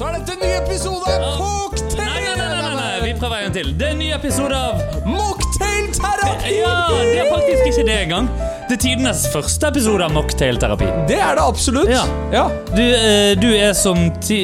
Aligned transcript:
så 0.00 0.06
er 0.08 0.14
dette 0.16 0.32
en 0.32 0.38
ny 0.40 0.50
episode 0.56 1.10
av 1.12 1.20
Nei, 1.20 1.32
Cocktail! 1.36 1.98
nei, 2.00 2.20
nei, 2.24 2.44
nei, 2.48 2.68
nei, 2.78 2.92
vi 3.04 3.10
prøver 3.20 3.42
en 3.44 3.52
til. 3.52 3.74
Det 3.76 3.84
er 3.84 3.90
en 3.92 3.98
ny 4.00 4.06
episode 4.16 4.56
av 4.56 4.78
Mocktailterapi! 5.04 6.54
Ja, 6.56 6.70
det 6.88 7.18
er 7.20 7.28
faktisk 7.28 7.66
ikke 7.68 7.84
det 7.84 7.96
engang. 8.06 8.30
Det 8.70 8.78
er 8.78 8.80
tidenes 8.80 9.26
første 9.34 9.68
episode 9.68 10.06
av 10.06 10.14
mocktailterapi. 10.14 10.88
Det 11.10 11.18
er 11.20 11.36
det 11.36 11.44
absolutt. 11.44 11.90
Ja. 11.92 12.06
ja. 12.32 12.46
Du, 12.70 12.80
eh, 12.80 13.34
du 13.42 13.48
er 13.50 13.74
som 13.76 14.00
ti... 14.24 14.38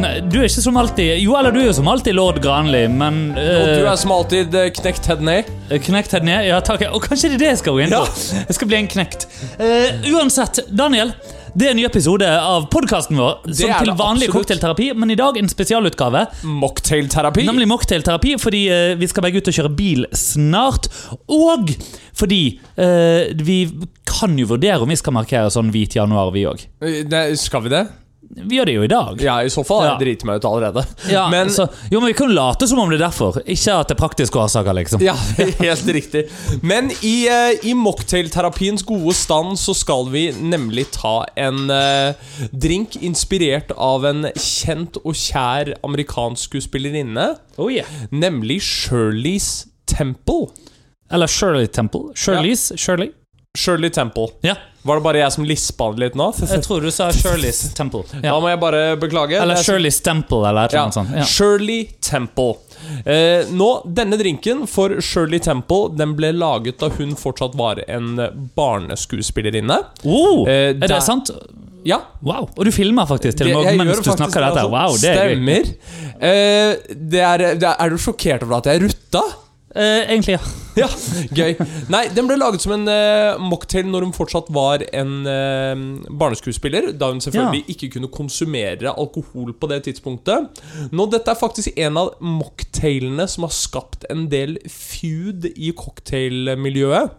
Nei, 0.00 0.12
du 0.26 0.40
er 0.40 0.48
ikke 0.48 0.64
som 0.64 0.80
alltid 0.80 1.20
Jo, 1.22 1.36
eller 1.38 1.54
du 1.54 1.60
er 1.60 1.68
jo 1.68 1.76
som 1.76 1.92
alltid 1.92 2.16
lord 2.16 2.42
Granli, 2.42 2.86
men 2.90 3.28
Og 3.36 3.38
du 3.68 3.84
eh, 3.84 3.90
er 3.92 4.00
som 4.00 4.16
alltid 4.16 4.58
eh, 4.58 4.72
knekt 4.80 5.06
head 5.12 5.22
ned. 5.22 5.54
Knekt 5.86 6.18
her 6.18 6.26
ned? 6.26 6.48
Ja, 6.48 6.58
takk. 6.64 6.82
Og 6.90 7.04
kanskje 7.06 7.30
det 7.36 7.38
er 7.38 7.44
det 7.44 7.52
jeg 7.52 7.62
skal 7.62 7.78
gå 7.78 7.86
inn 7.86 7.94
på. 7.94 8.04
Jeg 8.42 8.58
skal 8.58 8.74
bli 8.74 8.82
en 8.82 8.90
knekt. 8.96 9.30
Eh, 9.60 10.08
uansett, 10.16 10.64
Daniel. 10.66 11.14
Det 11.56 11.64
er 11.64 11.72
en 11.72 11.78
ny 11.80 11.86
episode 11.88 12.26
av 12.28 12.66
podkasten 12.68 13.16
vår. 13.16 13.38
Som 13.48 13.70
til 13.80 13.92
vanlig 13.96 14.26
cocktailterapi, 14.28 14.90
men 14.92 15.14
i 15.14 15.16
dag 15.16 15.38
en 15.40 15.48
spesialutgave. 15.48 16.26
Mocktailterapi. 16.44 17.46
Nemlig 17.48 17.64
mocktailterapi, 17.70 18.34
fordi 18.42 18.60
eh, 18.68 18.92
vi 19.00 19.08
skal 19.08 19.24
begge 19.24 19.40
ut 19.40 19.48
og 19.48 19.56
kjøre 19.56 19.70
bil 19.78 20.04
snart. 20.12 20.90
Og 21.32 21.72
fordi 22.12 22.42
eh, 22.76 23.32
vi 23.40 23.62
kan 24.04 24.36
jo 24.36 24.50
vurdere 24.52 24.84
om 24.84 24.92
vi 24.92 25.00
skal 25.00 25.16
markere 25.16 25.48
sånn 25.54 25.72
hvit 25.72 25.96
januar, 25.96 26.28
vi 26.36 26.44
òg. 26.50 26.66
Eh, 26.84 27.32
Skal 27.40 27.64
vi 27.64 27.72
det? 27.72 27.86
Vi 28.34 28.56
gjør 28.58 28.66
det 28.66 28.72
jo 28.74 28.82
i 28.82 28.88
dag. 28.90 29.20
Ja, 29.22 29.36
i 29.42 29.48
så 29.52 29.62
fall 29.64 29.80
har 29.80 29.86
Ja. 29.86 29.92
jeg 29.98 30.06
driti 30.18 30.26
meg 30.26 30.36
ut 30.40 30.44
allerede. 30.48 30.82
Ja, 31.10 31.28
Men 31.30 31.48
så, 31.48 31.68
jo, 31.90 32.00
men 32.00 32.08
Vi 32.08 32.14
kan 32.18 32.34
late 32.34 32.66
som 32.68 32.78
om 32.82 32.90
det 32.90 33.00
er 33.00 33.04
derfor, 33.06 33.38
ikke 33.46 33.74
at 33.80 33.88
det 33.88 33.94
er 33.96 34.00
praktiske 34.00 34.34
årsaker. 34.42 34.74
liksom 34.74 35.00
Ja, 35.02 35.14
helt 35.62 35.86
riktig. 35.86 36.24
Men 36.62 36.90
i, 37.02 37.28
eh, 37.28 37.54
i 37.64 37.72
mocktailterapiens 37.74 38.82
gode 38.86 39.14
stand 39.14 39.56
så 39.58 39.74
skal 39.74 40.08
vi 40.10 40.32
nemlig 40.32 40.88
ta 40.92 41.24
en 41.36 41.70
uh, 41.70 42.12
drink 42.52 42.96
inspirert 43.02 43.70
av 43.76 44.04
en 44.04 44.24
kjent 44.36 44.96
og 45.04 45.14
kjær 45.14 45.74
amerikansk 45.84 46.50
skuespillerinne, 46.50 47.36
Oh, 47.58 47.70
yeah. 47.72 47.86
nemlig 48.10 48.60
Shirley's 48.60 49.66
Temple. 49.86 50.48
Eller 51.10 51.26
Shirley 51.26 51.66
Temple. 51.68 52.12
Shirley's 52.14 52.72
Shirley. 52.76 53.12
Shirley 53.56 53.88
Temple. 53.90 54.28
Ja, 54.42 54.54
Var 54.86 55.00
det 55.00 55.04
bare 55.04 55.18
jeg 55.24 55.32
som 55.34 55.44
lispa 55.48 55.88
det 55.94 56.00
litt 56.04 56.14
nå? 56.18 56.28
jeg 56.46 56.62
tror 56.64 56.80
du 56.84 56.90
sa 56.94 57.08
Shirley's 57.14 57.62
Temple. 57.74 58.04
Da 58.22 58.36
må 58.40 58.48
jeg 58.52 58.60
bare 58.62 58.82
beklage. 59.02 59.40
Eller 59.40 59.58
er 59.58 59.66
Shirley's 59.66 59.98
Temple, 60.04 60.44
eller 60.48 60.68
noe 60.70 60.78
Ja. 60.78 60.86
sånt. 60.94 61.10
Ja. 61.16 61.24
Shirley 61.26 61.88
Temple. 62.00 62.54
Eh, 63.04 63.48
nå, 63.50 63.68
Denne 63.96 64.18
drinken 64.20 64.66
for 64.68 65.00
Shirley 65.00 65.40
Temple 65.42 65.88
Den 65.96 66.12
ble 66.14 66.28
laget 66.36 66.76
da 66.78 66.90
hun 66.92 67.14
fortsatt 67.18 67.54
var 67.56 67.80
en 67.88 68.16
barneskuespillerinne. 68.56 69.78
Oh, 70.04 70.46
Eh, 70.48 70.70
er 70.76 70.86
det 70.86 71.02
sant? 71.02 71.30
Ja, 71.86 72.00
Wow. 72.22 72.48
Og 72.58 72.64
du 72.66 72.70
filmer 72.74 73.06
faktisk 73.06 73.38
til 73.38 73.52
og 73.56 73.64
med 73.64 73.78
mens 73.78 74.00
du 74.02 74.10
snakker 74.10 74.42
dette. 74.42 74.58
altså. 74.58 74.70
Wow, 74.70 74.96
det 74.98 75.10
er. 75.10 75.34
Stemmer. 75.36 75.68
Eh, 76.20 76.94
det 76.94 77.20
er, 77.20 77.38
det 77.54 77.62
er, 77.62 77.76
er 77.78 77.90
du 77.90 77.96
sjokkert 77.96 78.42
over 78.42 78.56
at 78.58 78.64
jeg 78.72 78.82
rutta? 78.82 79.22
Eh, 79.74 80.10
egentlig, 80.12 80.36
ja. 80.38 80.40
Ja, 80.76 80.86
gøy. 81.32 81.54
Nei, 81.88 82.02
den 82.12 82.26
ble 82.28 82.36
laget 82.36 82.60
som 82.60 82.74
en 82.74 82.82
uh, 82.84 83.38
mocktail 83.40 83.86
når 83.88 84.04
hun 84.04 84.12
fortsatt 84.12 84.50
var 84.52 84.82
en 84.92 85.14
uh, 85.24 86.02
barneskuespiller. 86.20 86.90
Da 87.00 87.08
hun 87.14 87.22
selvfølgelig 87.24 87.64
ikke 87.72 87.88
kunne 87.94 88.10
konsumere 88.12 88.92
alkohol 88.92 89.54
på 89.56 89.70
det 89.72 89.86
tidspunktet. 89.86 90.60
Nå, 90.92 91.08
Dette 91.14 91.32
er 91.32 91.40
faktisk 91.40 91.80
en 91.80 91.96
av 92.02 92.12
mocktailene 92.20 93.24
som 93.24 93.48
har 93.48 93.56
skapt 93.56 94.04
en 94.12 94.26
del 94.28 94.58
feud 94.68 95.48
i 95.54 95.72
cocktailmiljøet. 95.76 97.16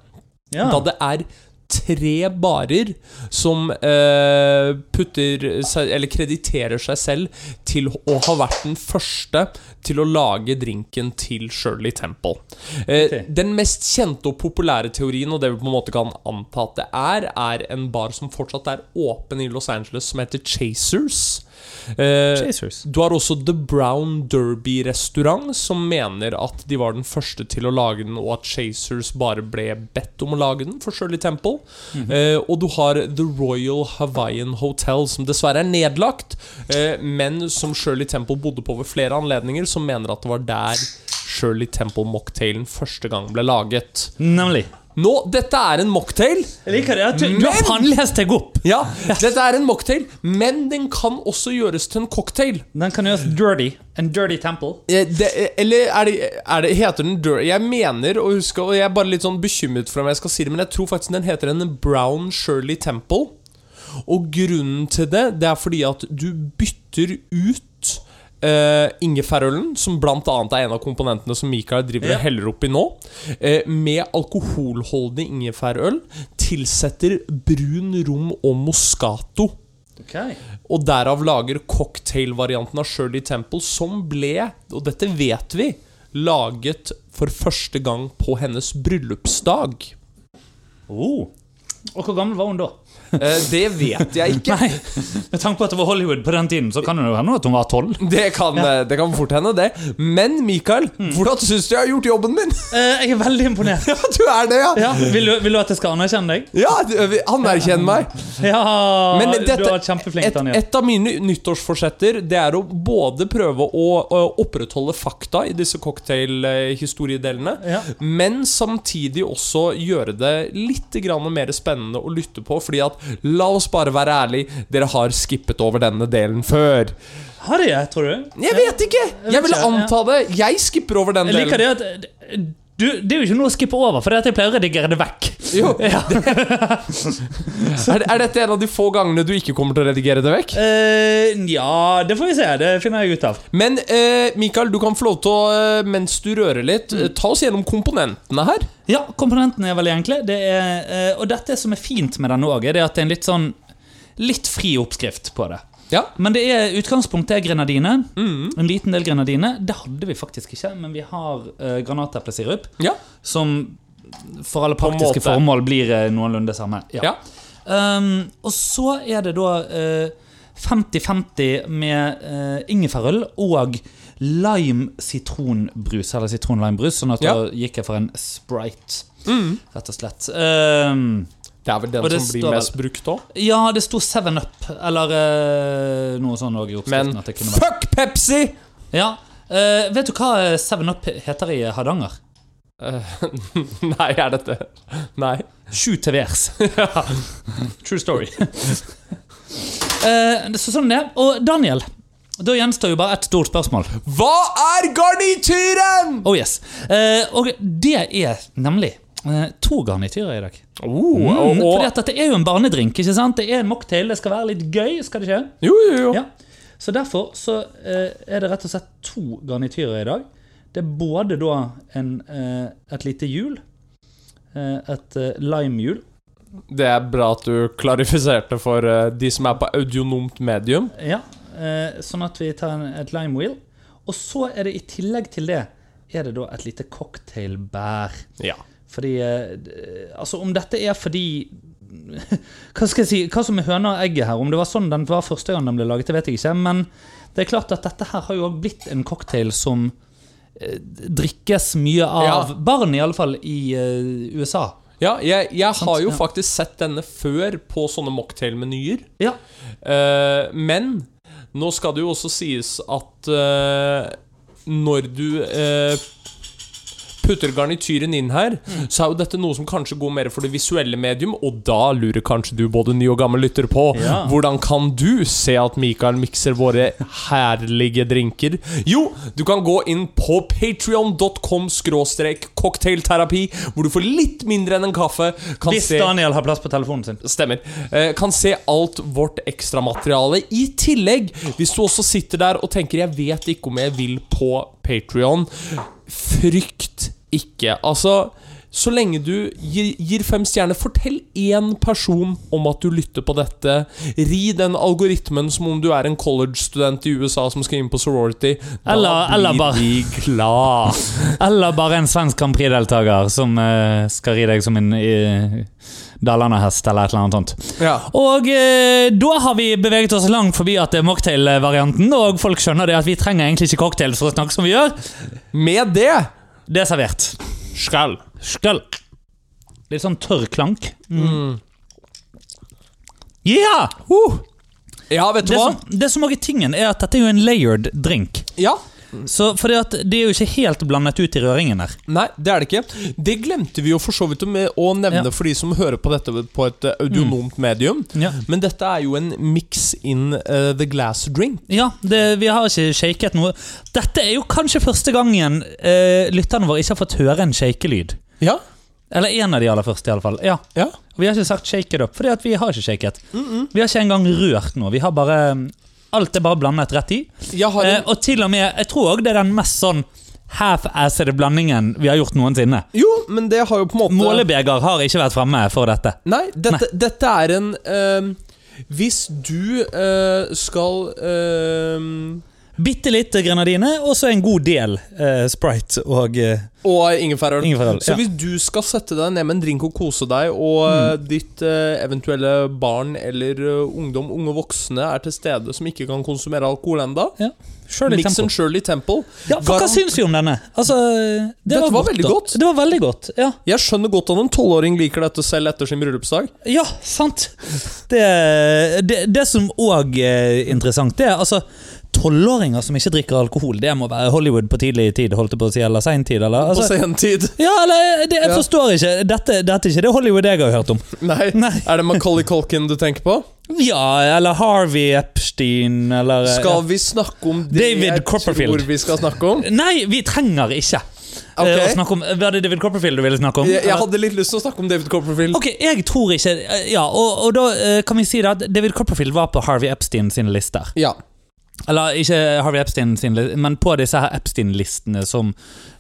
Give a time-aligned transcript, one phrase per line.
[0.54, 0.70] ja.
[0.70, 1.26] Da det er
[1.68, 2.94] tre barer
[3.34, 5.46] som eh, putter
[5.84, 9.46] eller krediterer seg selv til å ha vært den første
[9.88, 12.38] til å lage drinken til Shirley Temple.
[12.86, 13.26] Eh, okay.
[13.28, 16.80] Den mest kjente og populære teorien, og det vi på en måte kan anta at
[16.80, 21.47] det er, er en bar som fortsatt er åpen i Los Angeles, som heter Chasers.
[21.98, 22.84] Eh, Chasers.
[22.84, 27.68] du har også The Brown Derby restaurant, som mener at de var den første til
[27.68, 31.18] å lage den, og at Chasers bare ble bedt om å lage den for Shirley
[31.18, 31.60] Temple.
[32.10, 36.36] eh, og du har The Royal Hawaiian Hotel, som dessverre er nedlagt,
[36.70, 40.44] eh, men som Shirley Temple bodde på ved flere anledninger, som mener at det var
[40.48, 40.76] der
[41.28, 44.10] Shirley Temple-mocktailen første gang ble laget.
[44.20, 44.66] Nemlig.
[44.98, 46.40] Nå, dette er en mocktail.
[46.66, 47.08] Jeg liker det.
[47.22, 48.56] Du, har har pannelest deg opp.
[48.66, 52.64] Ja, dette er en mocktail, men den kan også gjøres til en cocktail.
[52.74, 53.70] Den kan gjøres dirty.
[54.02, 54.74] En dirty temple.
[54.90, 57.46] Eh, Det, eller er det, er det, heter den Dirty?
[57.48, 60.34] Jeg mener å huske, og jeg er bare litt sånn bekymret for om jeg skal
[60.34, 63.28] si det, men jeg tror faktisk den heter en Brown Shirley Temple.
[64.06, 67.64] Og grunnen til det, det er fordi at du bytter ut
[68.46, 72.72] eh, ingefærølen, som blant annet er en av komponentene som Mikael driver og heller oppi
[72.72, 72.86] nå,
[73.38, 75.98] Uh, med alkoholholdig ingefærøl,
[76.40, 79.50] tilsetter brun rom og moscato.
[80.70, 85.72] Og derav lager cocktailvarianten av Shirley Temple, som ble, og dette vet vi,
[86.18, 89.90] laget for første gang på hennes bryllupsdag.
[90.88, 91.28] Oh.
[91.94, 92.72] Og hvor gammel var hun da?
[93.14, 94.56] Eh, det vet jeg ikke.
[94.60, 94.70] Nei,
[95.32, 97.36] Med tanke på at det var Hollywood på den tiden, så kan det jo hende
[97.40, 97.96] at hun var tolv.
[98.12, 99.70] Det kan, eh, det kan fort hende, det.
[99.98, 102.52] Men Mikael, hvordan syns du jeg har gjort jobben min?
[102.74, 103.88] Eh, jeg er veldig imponert.
[103.92, 104.72] Ja, du er det, ja!
[104.82, 106.48] Ja, vil, du, vil du at jeg skal anerkjenne deg?
[106.60, 106.96] Ja, du-
[107.38, 108.08] Anerkjenn meg.
[108.44, 108.60] Ja,
[109.20, 110.58] Men du dette, har vært kjempeflink, Daniel.
[110.60, 115.80] et av mine nyttårsforsetter Det er å både prøve å, å opprettholde fakta i disse
[115.82, 117.82] cocktailhistoriedelene, Ja.
[118.00, 122.60] men samtidig også gjøre det litt grann mer spennende å lytte på.
[122.64, 126.94] Fordi at, la oss bare være ærlige, dere har skippet over denne delen før.
[127.48, 128.30] Har de det, tror du?
[128.44, 129.04] Jeg vet ikke!
[129.32, 130.22] Jeg vil anta det.
[130.38, 131.40] Jeg skipper over den delen.
[131.40, 132.48] Jeg liker det at
[132.78, 134.52] du, Det er jo ikke noe å skippe over, for det er at jeg pleier
[134.52, 135.28] å redigere det vekk.
[135.58, 136.02] Jo, Ja.
[137.96, 140.34] er, er dette en av de få gangene du ikke kommer til å redigere det
[140.34, 140.54] vekk?
[140.58, 142.50] Uh, ja, det får vi se.
[142.62, 143.40] Det finner jeg ut av.
[143.58, 147.10] Men uh, Mikael, du kan få lov til å, eh, mens du rører litt, eh,
[147.18, 148.68] ta oss gjennom komponentene her.
[148.92, 150.20] Ja, komponentene er veldig enkle.
[150.28, 153.04] Det er, uh, og dette som er fint med denne òg, er det at det
[153.04, 153.54] er en litt sånn
[154.18, 155.60] Litt fri oppskrift på det.
[155.94, 156.04] Ja.
[156.18, 158.04] Men det er, utgangspunktet er grenadine.
[158.18, 158.52] Mm.
[158.60, 159.54] En liten del grenadine.
[159.64, 162.68] Det hadde vi faktisk ikke, men vi har uh, granateplesirup.
[162.84, 162.94] Ja.
[163.22, 163.78] Som
[164.48, 166.84] for alle praktiske formål blir uh, noenlunde det samme.
[166.96, 167.16] ja.
[167.68, 170.14] Um, og så er det da eh,
[170.64, 173.76] 50-50 med uh, ingefærøl og
[174.24, 176.14] lime-sitronbrus.
[176.16, 179.58] Eller sitron-limebrus, sånn at da gikk jeg for en sprite, Mm.
[179.76, 180.30] rett og slett.
[180.32, 181.26] Um,
[181.68, 183.24] Det er vel den som blir vel- mest brukt òg.
[183.44, 187.18] Ja, det sto 7up, eller uh, noe sånt òg i Men oppskriften.
[187.20, 187.66] at det kunne vært.
[187.66, 188.40] fuck Pepsi!
[188.96, 189.10] Ja.
[189.52, 192.16] Uh, vet du hva 7up heter i Hardanger?
[192.78, 193.02] Uh,
[193.98, 194.56] nei, er dette
[195.20, 195.36] Nei.
[195.74, 196.48] Sju TV-ers.
[197.88, 198.28] True story.
[200.08, 201.00] Eh, så sånn det.
[201.20, 201.82] Og Daniel,
[202.38, 203.88] da gjenstår jo bare ett stort spørsmål.
[204.20, 204.36] Hva
[204.78, 206.22] er garnityren?!
[206.28, 206.60] Oh yes.
[206.88, 209.02] Eh, og det er nemlig eh,
[209.62, 210.58] to garnityrer i dag.
[210.84, 212.94] Oh, Mm, og, fordi at dette er jo en barnedrink.
[213.00, 213.38] ikke sant?
[213.38, 215.02] Det er en mocktail, det skal være litt gøy.
[215.04, 215.46] skal det ikke?
[215.68, 216.12] jo, jo, jo.
[216.18, 216.26] Ja.
[216.78, 220.26] Så derfor så eh, er det rett og slett to garnityrer i dag.
[220.74, 221.56] Det er både da
[221.98, 223.56] en, eh, et lite hjul,
[224.54, 226.04] eh, et eh, limehjul,
[226.72, 230.92] Det er bra at du klarifiserte for eh, de som er på audionomt medium.
[231.04, 231.20] ja,
[231.58, 233.58] eh, sånn at vi tar en, et limewheel.
[234.08, 235.66] Og så er det i tillegg til det
[236.14, 238.14] er det da et lite cocktailbær.
[238.46, 238.56] Ja.
[238.92, 241.26] Fordi eh, Altså, om dette er fordi
[242.78, 244.40] Hva skal jeg si Hva som er høna og egget her?
[244.40, 246.56] Om det var sånn den var første gang den ble laget, det vet jeg ikke.
[246.58, 246.86] Men
[247.36, 249.90] det er klart at dette her har jo også blitt en cocktail som
[250.60, 252.38] eh, drikkes mye av Ja.
[252.70, 254.72] barn, i alle fall i uh, USA.
[254.98, 256.16] Ja, jeg, jeg har jo ja.
[256.18, 259.04] faktisk sett denne før på sånne mocktail-menyer.
[259.22, 259.36] Ja.
[259.86, 261.04] Uh, men
[261.54, 264.10] nå skal det jo også sies at uh,
[264.66, 265.28] når du
[267.28, 268.58] putter garnityren inn her,
[268.88, 271.92] så er jo dette noe som kanskje går mer for det visuelle medium, og da
[271.98, 274.24] lurer kanskje du både ny og gammel lytter på Ja.
[274.32, 276.92] hvordan kan du se at Mikael mikser våre
[277.28, 278.58] herlige drinker?
[278.88, 283.44] Jo, du kan gå inn på patreon.com skråstrek cocktailterapi,
[283.76, 286.72] hvor du for litt mindre enn en kaffe kan Hvis se Daniel har plass på
[286.72, 287.20] telefonen sin.
[287.28, 287.60] Stemmer.
[287.92, 290.44] Eh, kan se alt vårt ekstramateriale.
[290.52, 294.20] I tillegg, hvis du også sitter der og tenker 'jeg vet ikke om jeg vil
[294.30, 295.48] på Patrion',
[296.08, 297.78] frykt ikke.
[297.84, 298.30] Altså,
[298.78, 303.34] så lenge du gir, gir fem stjerner, fortell én person om at du lytter på
[303.38, 303.78] dette.
[304.20, 307.98] Ri den algoritmen som om du er en college-student i USA som skal inn på
[308.04, 308.58] sorority.
[308.84, 310.94] Da Eller- eller blir bare- vi glad.
[311.48, 315.64] Eller bare en svensk Grand Prix-deltaker som uh, skal ri deg som en uh,
[316.20, 317.52] Dalarna-hest eller et eller annet sånt.
[317.82, 317.96] Ja.
[318.18, 322.58] Og eh, da har vi beveget oss langt forbi at det er mocktail-varianten, og folk
[322.64, 324.96] skjønner det at vi trenger egentlig ikke cocktail for å snakke som vi gjør.
[325.54, 326.10] Med det
[326.68, 327.30] Det er servert.
[327.78, 328.82] skal Skal
[329.88, 330.90] Litt sånn tørr klank.
[331.10, 331.60] mm.
[333.48, 333.88] Yeah!
[334.12, 334.42] Uh.
[335.10, 335.70] Ja, vet du Det hva?
[335.72, 338.42] som, det som er tingen, er at dette er jo en layered drink.
[338.60, 338.74] Ja.
[339.26, 341.96] Så fordi at det er jo ikke helt blandet ut i røringen her.
[342.08, 342.84] Nei, det er det ikke.
[343.18, 345.32] Det glemte vi jo for så vidt å nevne Ja.
[345.32, 348.06] for de som hører på dette på et audionomt audionomt medium.
[348.14, 351.60] Ja, Men dette er jo en mix in uh, the glass drink.
[351.68, 353.54] ja det, vi har ikke shaket noe.
[353.94, 358.18] Dette er jo kanskje første gangen uh, lytterne våre ikke har fått høre en shakelyd.
[358.40, 358.60] Ja.
[359.12, 360.40] Eller en av de aller første, iallfall.
[360.44, 360.58] Ja.
[360.76, 360.90] ja.
[361.18, 363.22] Vi har ikke sagt 'shake it up', fordi vi har ikke shaket.
[363.34, 364.92] Vi har ikke engang rørt noe.
[364.92, 365.70] Vi har bare
[366.16, 367.20] Alt er bare blandet rett i.
[367.64, 370.04] Har Eh, og til og med Jeg tror òg det er den mest sånn
[370.58, 372.84] half-assede blandingen vi har gjort noensinne.
[372.96, 376.14] Jo, men det har jo på en måte Målebeger har ikke vært fremme for dette.
[376.30, 378.30] Nei, dette, dette er en eh,
[378.88, 382.08] Hvis du eh, skal eh,
[382.78, 387.66] Bitte litt grenadine, og så en god del eh, Sprite og eh, Og ingefærøl.
[387.66, 388.02] ingefærøl.
[388.06, 388.18] Så Ja.
[388.20, 391.26] hvis du skal sette deg ned med en drink og kose deg, og mm.
[391.28, 396.22] ditt eh, eventuelle barn eller eh, ungdom, unge voksne, er til stede som ikke kan
[396.24, 397.32] konsumere alkohol enda
[397.88, 398.52] Shirley Mix Temple.
[398.52, 399.24] Shirley Temple.
[399.48, 400.58] Ja, for hva syns vi om denne?
[400.76, 400.96] Altså,
[401.64, 402.56] det Dette var godt, veldig godt.
[402.60, 403.52] Det var veldig godt, ja.
[403.66, 406.50] Jeg skjønner godt at en tolvåring liker dette selv etter sin bryllupsdag.
[406.68, 407.48] Ja, sant.
[408.12, 408.24] Det,
[409.08, 411.62] det, det som òg er interessant, det er altså
[412.18, 415.70] Tolvåringer som ikke drikker alkohol, det må være Hollywood på tidlig tid, holdt jeg på
[415.70, 416.72] å si, eller sein tid, eller?
[416.72, 417.46] På Altså, sen tid.
[417.62, 418.56] ja, eller det, Jeg Ja.
[418.58, 419.14] forstår ikke.
[419.28, 421.00] Dette, dette er ikke det Hollywood jeg har hørt om.
[421.22, 421.52] Nei.
[421.66, 421.74] Nei.
[421.88, 423.44] Er det Macaulay Culkin du tenker på?
[423.84, 428.78] Ja, eller Harvey Epstein, eller Skal vi snakke om det David jeg Copperfield.
[428.80, 429.64] tror vi skal snakke om?
[429.76, 433.62] Nei, vi trenger ikke eh, å snakke om Var det David Copperfield du ville snakke
[433.66, 433.68] om?
[433.68, 435.58] Jeg, jeg hadde litt lyst til å snakke om David Copperfield.
[435.60, 438.64] Ok, jeg tror ikke eh, Ja, og, og da eh, kan vi si det at
[438.72, 440.94] David Copperfield var på Harvey Epstein sine lister.
[440.96, 441.12] Ja.
[441.88, 445.52] Eller ikke Harvey Epstein sin, men på disse her Epstein-listene som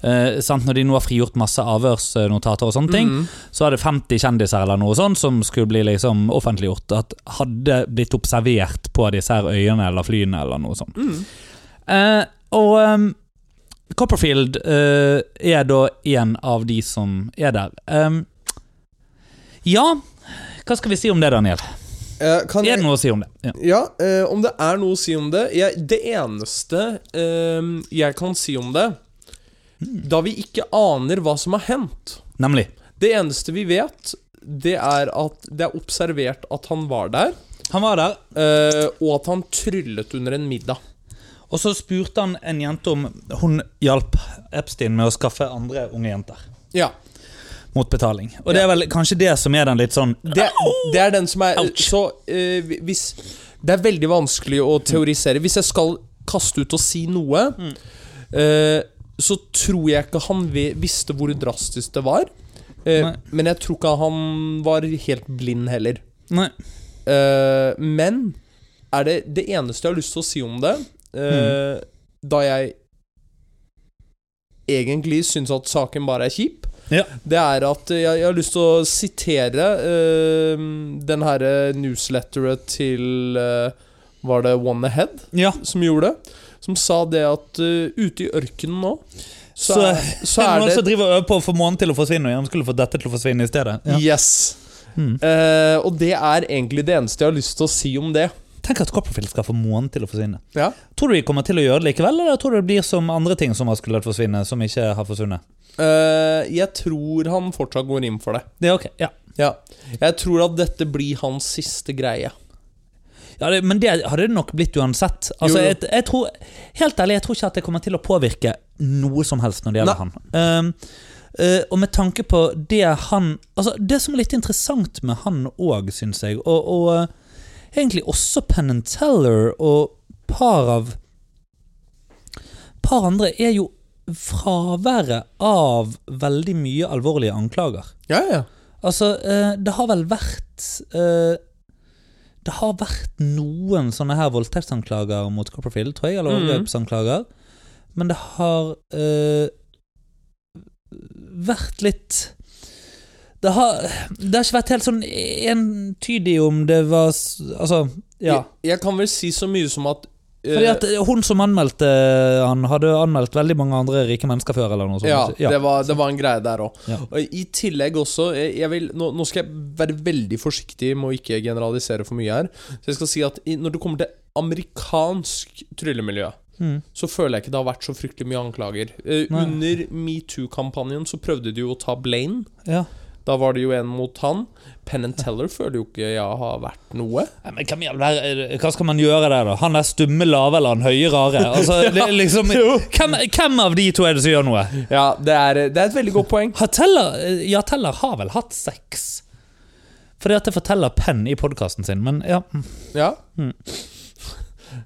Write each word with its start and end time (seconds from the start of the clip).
eh, 0.01 0.39
sant, 0.41 0.65
Når 0.65 0.73
de 0.73 0.83
nå 0.89 0.95
har 0.97 1.03
frigjort 1.05 1.35
masse 1.37 1.61
avhørsnotater 1.61 2.65
og 2.65 2.73
sånne 2.73 2.91
ting, 2.91 3.07
Mhm. 3.11 3.27
så 3.51 3.67
er 3.67 3.75
det 3.75 3.79
50 3.83 4.19
kjendiser 4.19 4.61
eller 4.65 4.77
noe 4.81 4.95
sånt 4.97 5.17
som 5.21 5.43
skulle 5.43 5.67
bli 5.69 5.83
liksom 5.83 6.29
offentliggjort 6.33 6.97
at 6.97 7.13
hadde 7.37 7.85
blitt 7.93 8.13
observert 8.17 8.89
på 8.93 9.11
disse 9.13 9.29
her 9.37 9.43
øyene 9.43 9.87
eller 9.87 10.03
flyene 10.03 10.41
eller 10.41 10.57
noe 10.57 10.75
sånt. 10.75 10.97
Mm. 10.97 11.25
Eh, 11.87 12.25
og 12.51 12.73
um, 12.81 13.15
Copperfield 13.95 14.57
eh, 14.65 15.21
er 15.39 15.63
da 15.63 15.87
en 16.17 16.35
av 16.43 16.65
de 16.67 16.81
som 16.81 17.29
er 17.37 17.51
der. 17.55 17.69
Um, 17.87 18.25
ja, 19.63 19.93
hva 20.65 20.75
skal 20.77 20.89
vi 20.91 20.97
si 20.99 21.09
om 21.13 21.19
det, 21.21 21.29
Daniel? 21.31 21.61
Eh, 22.19 22.39
kan 22.49 22.65
Er 22.65 22.79
det 22.79 22.85
noe 22.85 22.95
å 22.97 23.01
si 23.01 23.11
om 23.13 23.21
det? 23.21 23.29
Ja. 23.45 23.51
ja, 23.61 23.81
uh, 24.01 24.31
om 24.31 24.41
det 24.41 24.53
er 24.57 24.79
noe 24.81 24.95
å 24.95 24.99
si 24.99 25.13
om 25.17 25.27
det 25.33 25.43
jeg, 25.53 25.83
Det 25.89 25.99
eneste 26.09 26.85
uh, 27.13 27.67
jeg 27.93 28.17
kan 28.17 28.33
si 28.37 28.55
om 28.57 28.71
det 28.73 28.87
Da 30.09 30.23
vi 30.25 30.33
ikke 30.41 30.65
aner 30.73 31.21
hva 31.21 31.35
som 31.37 31.53
har 31.57 31.67
hendt 31.67 32.17
Nemlig. 32.41 32.67
Det 32.97 33.11
eneste 33.17 33.53
vi 33.53 33.67
vet 33.69 34.15
det 34.47 34.77
er 34.79 35.09
at 35.11 35.47
det 35.51 35.65
er 35.67 35.75
observert 35.75 36.45
at 36.53 36.69
han 36.71 36.85
var 36.87 37.11
der, 37.11 37.33
Han 37.73 37.83
var 37.83 37.99
der, 37.99 38.13
eh, 38.39 38.85
og 39.03 39.17
at 39.17 39.25
han 39.27 39.41
tryllet 39.51 40.13
under 40.15 40.37
en 40.37 40.47
middag. 40.47 40.77
og 41.49 41.59
så 41.59 41.73
spurte 41.75 42.21
han 42.21 42.37
en 42.41 42.61
jente 42.61 42.91
om 42.91 43.07
hun 43.41 43.61
hjalp 43.83 44.15
Epstein 44.51 44.95
med 44.95 45.07
å 45.07 45.11
skaffe 45.11 45.47
andre 45.47 45.89
unge 45.91 46.09
jenter. 46.09 46.39
Ja. 46.75 46.91
Mot 47.75 47.89
betaling. 47.91 48.31
Og 48.45 48.53
det 48.55 48.61
er 48.63 48.67
vel 48.71 48.85
kanskje 48.89 49.17
det 49.19 49.33
som 49.37 49.53
er 49.55 49.65
den 49.69 49.77
litt 49.77 49.93
sånn 49.93 50.15
Det, 50.23 50.47
det 50.93 51.01
er 51.03 51.11
den 51.13 51.27
som 51.29 51.43
er 51.45 51.59
Ouch. 51.61 51.83
Så 51.89 51.99
eh, 52.27 52.61
hvis 52.87 53.03
Det 53.61 53.75
er 53.75 53.83
veldig 53.83 54.09
vanskelig 54.09 54.61
å 54.63 54.77
teorisere. 54.85 55.41
Hvis 55.43 55.57
jeg 55.59 55.67
skal 55.67 55.97
kaste 56.27 56.61
ut 56.63 56.73
og 56.75 56.81
si 56.81 57.05
noe, 57.07 57.43
eh, 58.33 58.81
så 59.17 59.37
tror 59.55 59.87
jeg 59.89 60.05
ikke 60.07 60.21
han 60.27 60.43
vi- 60.53 60.73
visste 60.77 61.13
hvor 61.17 61.31
drastisk 61.33 61.93
det 61.93 62.03
var. 62.05 62.25
Eh, 62.85 63.01
Nei. 63.03 63.15
men 63.31 63.45
jeg 63.49 63.59
tror 63.63 63.77
ikke 63.77 63.93
han 63.99 64.19
var 64.63 64.81
helt 64.81 65.27
blind 65.27 65.69
heller. 65.69 65.97
Nei. 66.29 66.49
Eh, 67.07 67.73
men 67.79 68.35
er 68.93 69.03
det 69.07 69.15
det 69.33 69.47
eneste 69.49 69.85
jeg 69.87 69.93
har 69.93 69.97
lyst 70.01 70.13
til 70.13 70.21
å 70.21 70.27
si 70.27 70.41
om 70.43 70.57
det 70.63 70.73
eh, 71.15 71.79
Da 72.23 72.39
jeg 72.43 72.73
egentlig 74.67 75.21
syns 75.25 75.51
at 75.55 75.69
saken 75.71 76.05
bare 76.07 76.27
er 76.27 76.33
kjip, 76.35 76.66
Ja. 76.93 77.03
det 77.27 77.39
er 77.41 77.65
at 77.67 77.89
jeg, 77.91 78.03
jeg 78.21 78.23
har 78.27 78.35
lyst 78.37 78.53
til 78.55 78.63
å 78.63 78.83
sitere 78.87 79.65
uh, 79.81 80.61
den 81.09 81.25
herre 81.27 81.51
newsletteret 81.75 82.63
til 82.71 83.35
uh, 83.39 83.73
Var 84.27 84.45
det 84.45 84.53
One 84.55 84.87
Ahead 84.87 85.25
Ja. 85.35 85.51
som 85.67 85.83
gjorde 85.83 86.13
det? 86.13 86.37
Som 86.63 86.75
sa 86.79 87.01
det 87.05 87.25
at 87.27 87.59
uh, 87.59 87.91
ute 87.97 88.27
i 88.27 88.31
ørkenen 88.35 88.79
nå 88.83 88.93
så, 89.57 89.73
Så, 89.73 89.81
er, 89.89 90.01
så 90.23 90.41
er 90.45 90.59
noen 90.61 90.69
det 90.71 90.77
som 90.77 90.85
driver 90.87 91.09
og 91.09 91.17
øver 91.17 91.27
på 91.31 91.37
å 91.41 91.45
få 91.49 91.53
månen 91.57 91.79
til 91.81 91.91
å 91.91 91.97
forsvinne, 91.97 92.29
og 92.29 92.35
gjerne 92.35 92.49
skulle 92.51 92.67
få 92.67 92.75
dette 92.77 92.99
til 93.01 93.09
å 93.09 93.13
forsvinne 93.15 93.45
i 93.47 93.49
stedet. 93.49 93.77
Ja. 93.89 93.99
Yes. 94.13 94.27
Mm. 94.97 95.15
uh, 95.21 95.77
og 95.85 95.97
det 96.01 96.13
er 96.17 96.45
egentlig 96.47 96.83
det 96.87 96.95
eneste 96.97 97.23
jeg 97.25 97.31
har 97.31 97.35
lyst 97.37 97.57
til 97.59 97.65
å 97.67 97.71
si 97.71 97.91
om 97.97 98.11
det. 98.13 98.29
Tenk 98.67 98.81
at 98.83 98.91
Copperfield 98.91 99.29
skal 99.31 99.45
få 99.47 99.53
månen 99.55 99.87
til 99.93 100.03
å 100.03 100.09
forsvinne. 100.09 100.41
Ja. 100.57 100.71
Tror 100.99 101.13
du 101.13 101.15
de 101.17 101.23
kommer 101.25 101.45
til 101.47 101.61
å 101.61 101.63
gjøre 101.63 101.81
det 101.81 101.91
likevel, 101.91 102.19
eller 102.21 102.37
tror 102.41 102.53
du 102.53 102.59
det 102.59 102.67
blir 102.69 102.85
som 102.85 103.09
andre 103.13 103.37
ting 103.39 103.53
som 103.57 103.69
har 103.71 103.77
skulle 103.79 104.01
forsvinne, 104.03 104.41
som 104.45 104.61
ikke 104.65 104.89
har 104.97 105.07
forsvunnet? 105.07 105.45
Eh, 105.77 106.49
jeg 106.57 106.73
tror 106.73 107.29
han 107.29 107.53
fortsatt 107.53 107.87
går 107.87 108.07
inn 108.07 108.19
for 108.21 108.37
det. 108.37 108.43
Det 108.57 108.71
er 108.71 108.77
ok, 108.77 108.87
ja. 109.01 109.11
Ja. 109.37 109.51
Jeg 110.01 110.17
tror 110.17 110.47
at 110.47 110.57
dette 110.57 110.87
blir 110.89 111.19
hans 111.21 111.45
siste 111.57 111.93
greie. 111.93 112.31
ja 113.37 113.49
det, 113.53 113.61
men 113.61 113.79
det 113.79 113.91
hadde 114.01 114.23
det 114.25 114.33
nok 114.33 114.55
blitt 114.57 114.77
uansett. 114.77 115.29
Altså, 115.37 115.61
jeg, 115.61 115.77
jeg 115.85 116.07
tror, 116.09 116.31
helt 116.81 116.99
ærlig, 116.99 117.19
jeg 117.19 117.25
tror 117.27 117.37
ikke 117.37 117.51
at 117.51 117.59
det 117.59 117.65
kommer 117.67 117.85
til 117.85 117.97
å 117.97 118.01
påvirke 118.01 118.55
noe 118.81 119.25
som 119.25 119.43
helst 119.45 119.65
når 119.65 119.75
det 119.75 119.83
gjelder 119.83 120.01
han. 120.01 120.15
Uh, 120.33 120.89
uh, 121.37 121.61
og 121.69 121.77
med 121.83 121.93
tanke 121.93 122.25
på 122.25 122.41
det 122.69 122.85
han 123.09 123.35
Altså, 123.53 123.75
det 123.77 124.01
som 124.01 124.15
er 124.15 124.23
litt 124.23 124.33
interessant 124.37 125.01
med 125.05 125.21
han 125.25 125.45
òg, 125.53 125.93
syns 125.93 126.23
jeg, 126.25 126.41
og, 126.41 126.57
og 126.65 126.89
uh, 126.89 127.35
egentlig 127.77 128.05
også 128.09 128.41
Penn 128.49 128.81
Teller 128.89 129.53
og 129.61 129.93
par 130.27 130.73
av 130.73 130.95
Par 132.81 133.05
andre 133.05 133.33
er 133.35 133.51
jo 133.51 133.69
fraværet 134.15 135.25
av 135.43 135.97
veldig 136.07 136.55
mye 136.55 136.87
alvorlige 136.87 137.33
anklager. 137.35 137.85
Ja, 138.09 138.21
ja. 138.31 138.43
Altså, 138.85 139.13
eh, 139.25 139.55
det 139.57 139.73
har 139.73 139.87
vel 139.89 140.05
vært 140.05 140.65
eh, 140.95 141.35
Det 142.47 142.53
har 142.61 142.73
vært 142.79 143.19
noen 143.19 143.89
sånne 143.91 144.15
her 144.15 144.29
voldtektsanklager 144.31 145.27
mot 145.33 145.49
Copperfield, 145.51 145.95
tror 145.97 146.09
jeg, 146.13 146.19
eller 146.21 146.31
Mhm. 146.37 146.43
overgrepsanklager. 146.45 147.25
Men 147.95 148.07
det 148.07 148.15
har 148.37 148.75
uh, 148.93 149.47
vært 151.47 151.81
litt 151.83 152.33
det 153.43 153.51
har, 153.53 153.83
det 154.17 154.33
har 154.33 154.45
ikke 154.47 154.55
vært 154.57 154.71
helt 154.73 154.85
sånn 154.87 155.03
entydig 155.05 156.37
om 156.41 156.63
det 156.65 156.79
var 156.89 157.11
Altså, 157.11 157.83
ja. 158.19 158.39
Jeg, 158.39 158.45
jeg 158.71 158.79
kan 158.81 158.97
vel 158.97 159.07
si 159.11 159.29
så 159.35 159.45
mye 159.51 159.69
som 159.69 159.85
at 159.91 160.07
Fordi 160.45 160.67
at 160.69 160.83
hun 161.07 161.23
som 161.25 161.41
anmeldte 161.43 161.87
han, 162.45 162.61
hadde 162.71 162.91
anmeldt 162.95 163.33
veldig 163.35 163.55
mange 163.57 163.79
andre 163.81 164.03
rike 164.07 164.27
mennesker 164.29 164.55
før, 164.55 164.71
eller 164.75 164.87
noe 164.87 165.01
sånt. 165.01 165.09
Ja, 165.09 165.49
Det, 165.51 165.59
var, 165.63 165.83
det 165.83 165.97
var 165.97 166.11
en 166.13 166.19
greie 166.19 166.43
der 166.45 166.63
òg. 166.63 166.77
Ja. 166.87 166.99
Og 167.09 167.17
I 167.35 167.43
tillegg 167.51 167.97
også 167.99 168.29
vil, 168.71 168.89
nå, 168.95 169.09
nå 169.17 169.25
skal 169.27 169.43
jeg 169.43 169.65
være 169.81 169.97
veldig 170.05 170.39
forsiktig 170.39 170.93
med 170.95 171.09
å 171.09 171.15
ikke 171.17 171.41
generalisere 171.43 172.05
for 172.07 172.15
mye 172.19 172.31
her. 172.41 172.51
Så 172.79 172.93
jeg 172.93 172.99
skal 173.01 173.11
si 173.11 173.25
at 173.27 173.41
når 173.49 173.75
det 173.75 173.81
kommer 173.83 174.03
til 174.05 174.13
amerikansk 174.39 175.63
tryllemiljø, 175.79 176.31
Mm. 176.57 176.79
så 176.89 177.05
føler 177.05 177.37
jeg 177.37 177.43
ikke 177.43 177.51
det 177.53 177.59
har 177.59 177.67
vært 177.67 177.83
så 177.85 177.93
fryktelig 177.93 178.25
mye 178.31 178.39
anklager. 178.41 178.89
Eh, 179.05 179.27
Nei. 179.29 179.43
under 179.43 179.83
metoo-kampanjen 179.93 181.03
så 181.05 181.19
prøvde 181.21 181.51
de 181.53 181.61
jo 181.61 181.75
å 181.75 181.77
ta 181.77 181.93
Blaine. 181.93 182.45
Ja. 182.65 182.85
Da 183.27 183.35
var 183.35 183.57
det 183.57 183.65
jo 183.65 183.73
en 183.75 183.87
mot 183.91 184.17
han. 184.23 184.45
Penn 184.87 185.03
and 185.03 185.17
Teller 185.19 185.49
føler 185.51 185.81
jo 185.81 185.83
ikke 185.83 186.13
jeg 186.13 186.35
har 186.41 186.61
vært 186.63 186.95
noe. 186.95 187.25
Nei, 187.43 187.51
men 187.57 187.67
Hva 188.61 188.71
skal 188.71 188.87
man 188.87 189.01
gjøre 189.01 189.27
der, 189.27 189.49
da? 189.49 189.55
Han 189.59 189.75
er 189.75 189.83
stumme 189.87 190.23
lave 190.27 190.61
eller 190.61 190.77
han 190.77 190.85
høye 190.85 191.09
rare? 191.11 191.41
Altså, 191.51 191.81
det 191.95 192.05
er 192.05 192.13
liksom, 192.15 192.53
hvem, 192.53 193.17
hvem 193.35 193.59
av 193.65 193.75
de 193.75 193.89
to 193.97 194.07
er 194.07 194.15
det 194.15 194.23
som 194.23 194.31
gjør 194.31 194.47
noe? 194.47 194.63
Ja, 194.87 195.09
det 195.19 195.35
er, 195.35 195.61
det 195.75 195.81
er 195.83 195.91
et 195.91 195.97
veldig 195.97 196.13
godt 196.21 196.31
poeng. 196.31 196.53
Har 196.61 196.71
Teller, 196.71 197.17
ja, 197.43 197.63
Teller 197.67 197.99
har 197.99 198.15
vel 198.21 198.31
hatt 198.37 198.55
sex? 198.55 199.07
Fordi 200.23 200.39
at 200.39 200.47
det 200.47 200.55
forteller 200.55 200.95
Penn 200.95 201.27
i 201.27 201.35
podkasten 201.37 201.85
sin, 201.85 201.99
men 202.05 202.23
ja. 202.25 202.39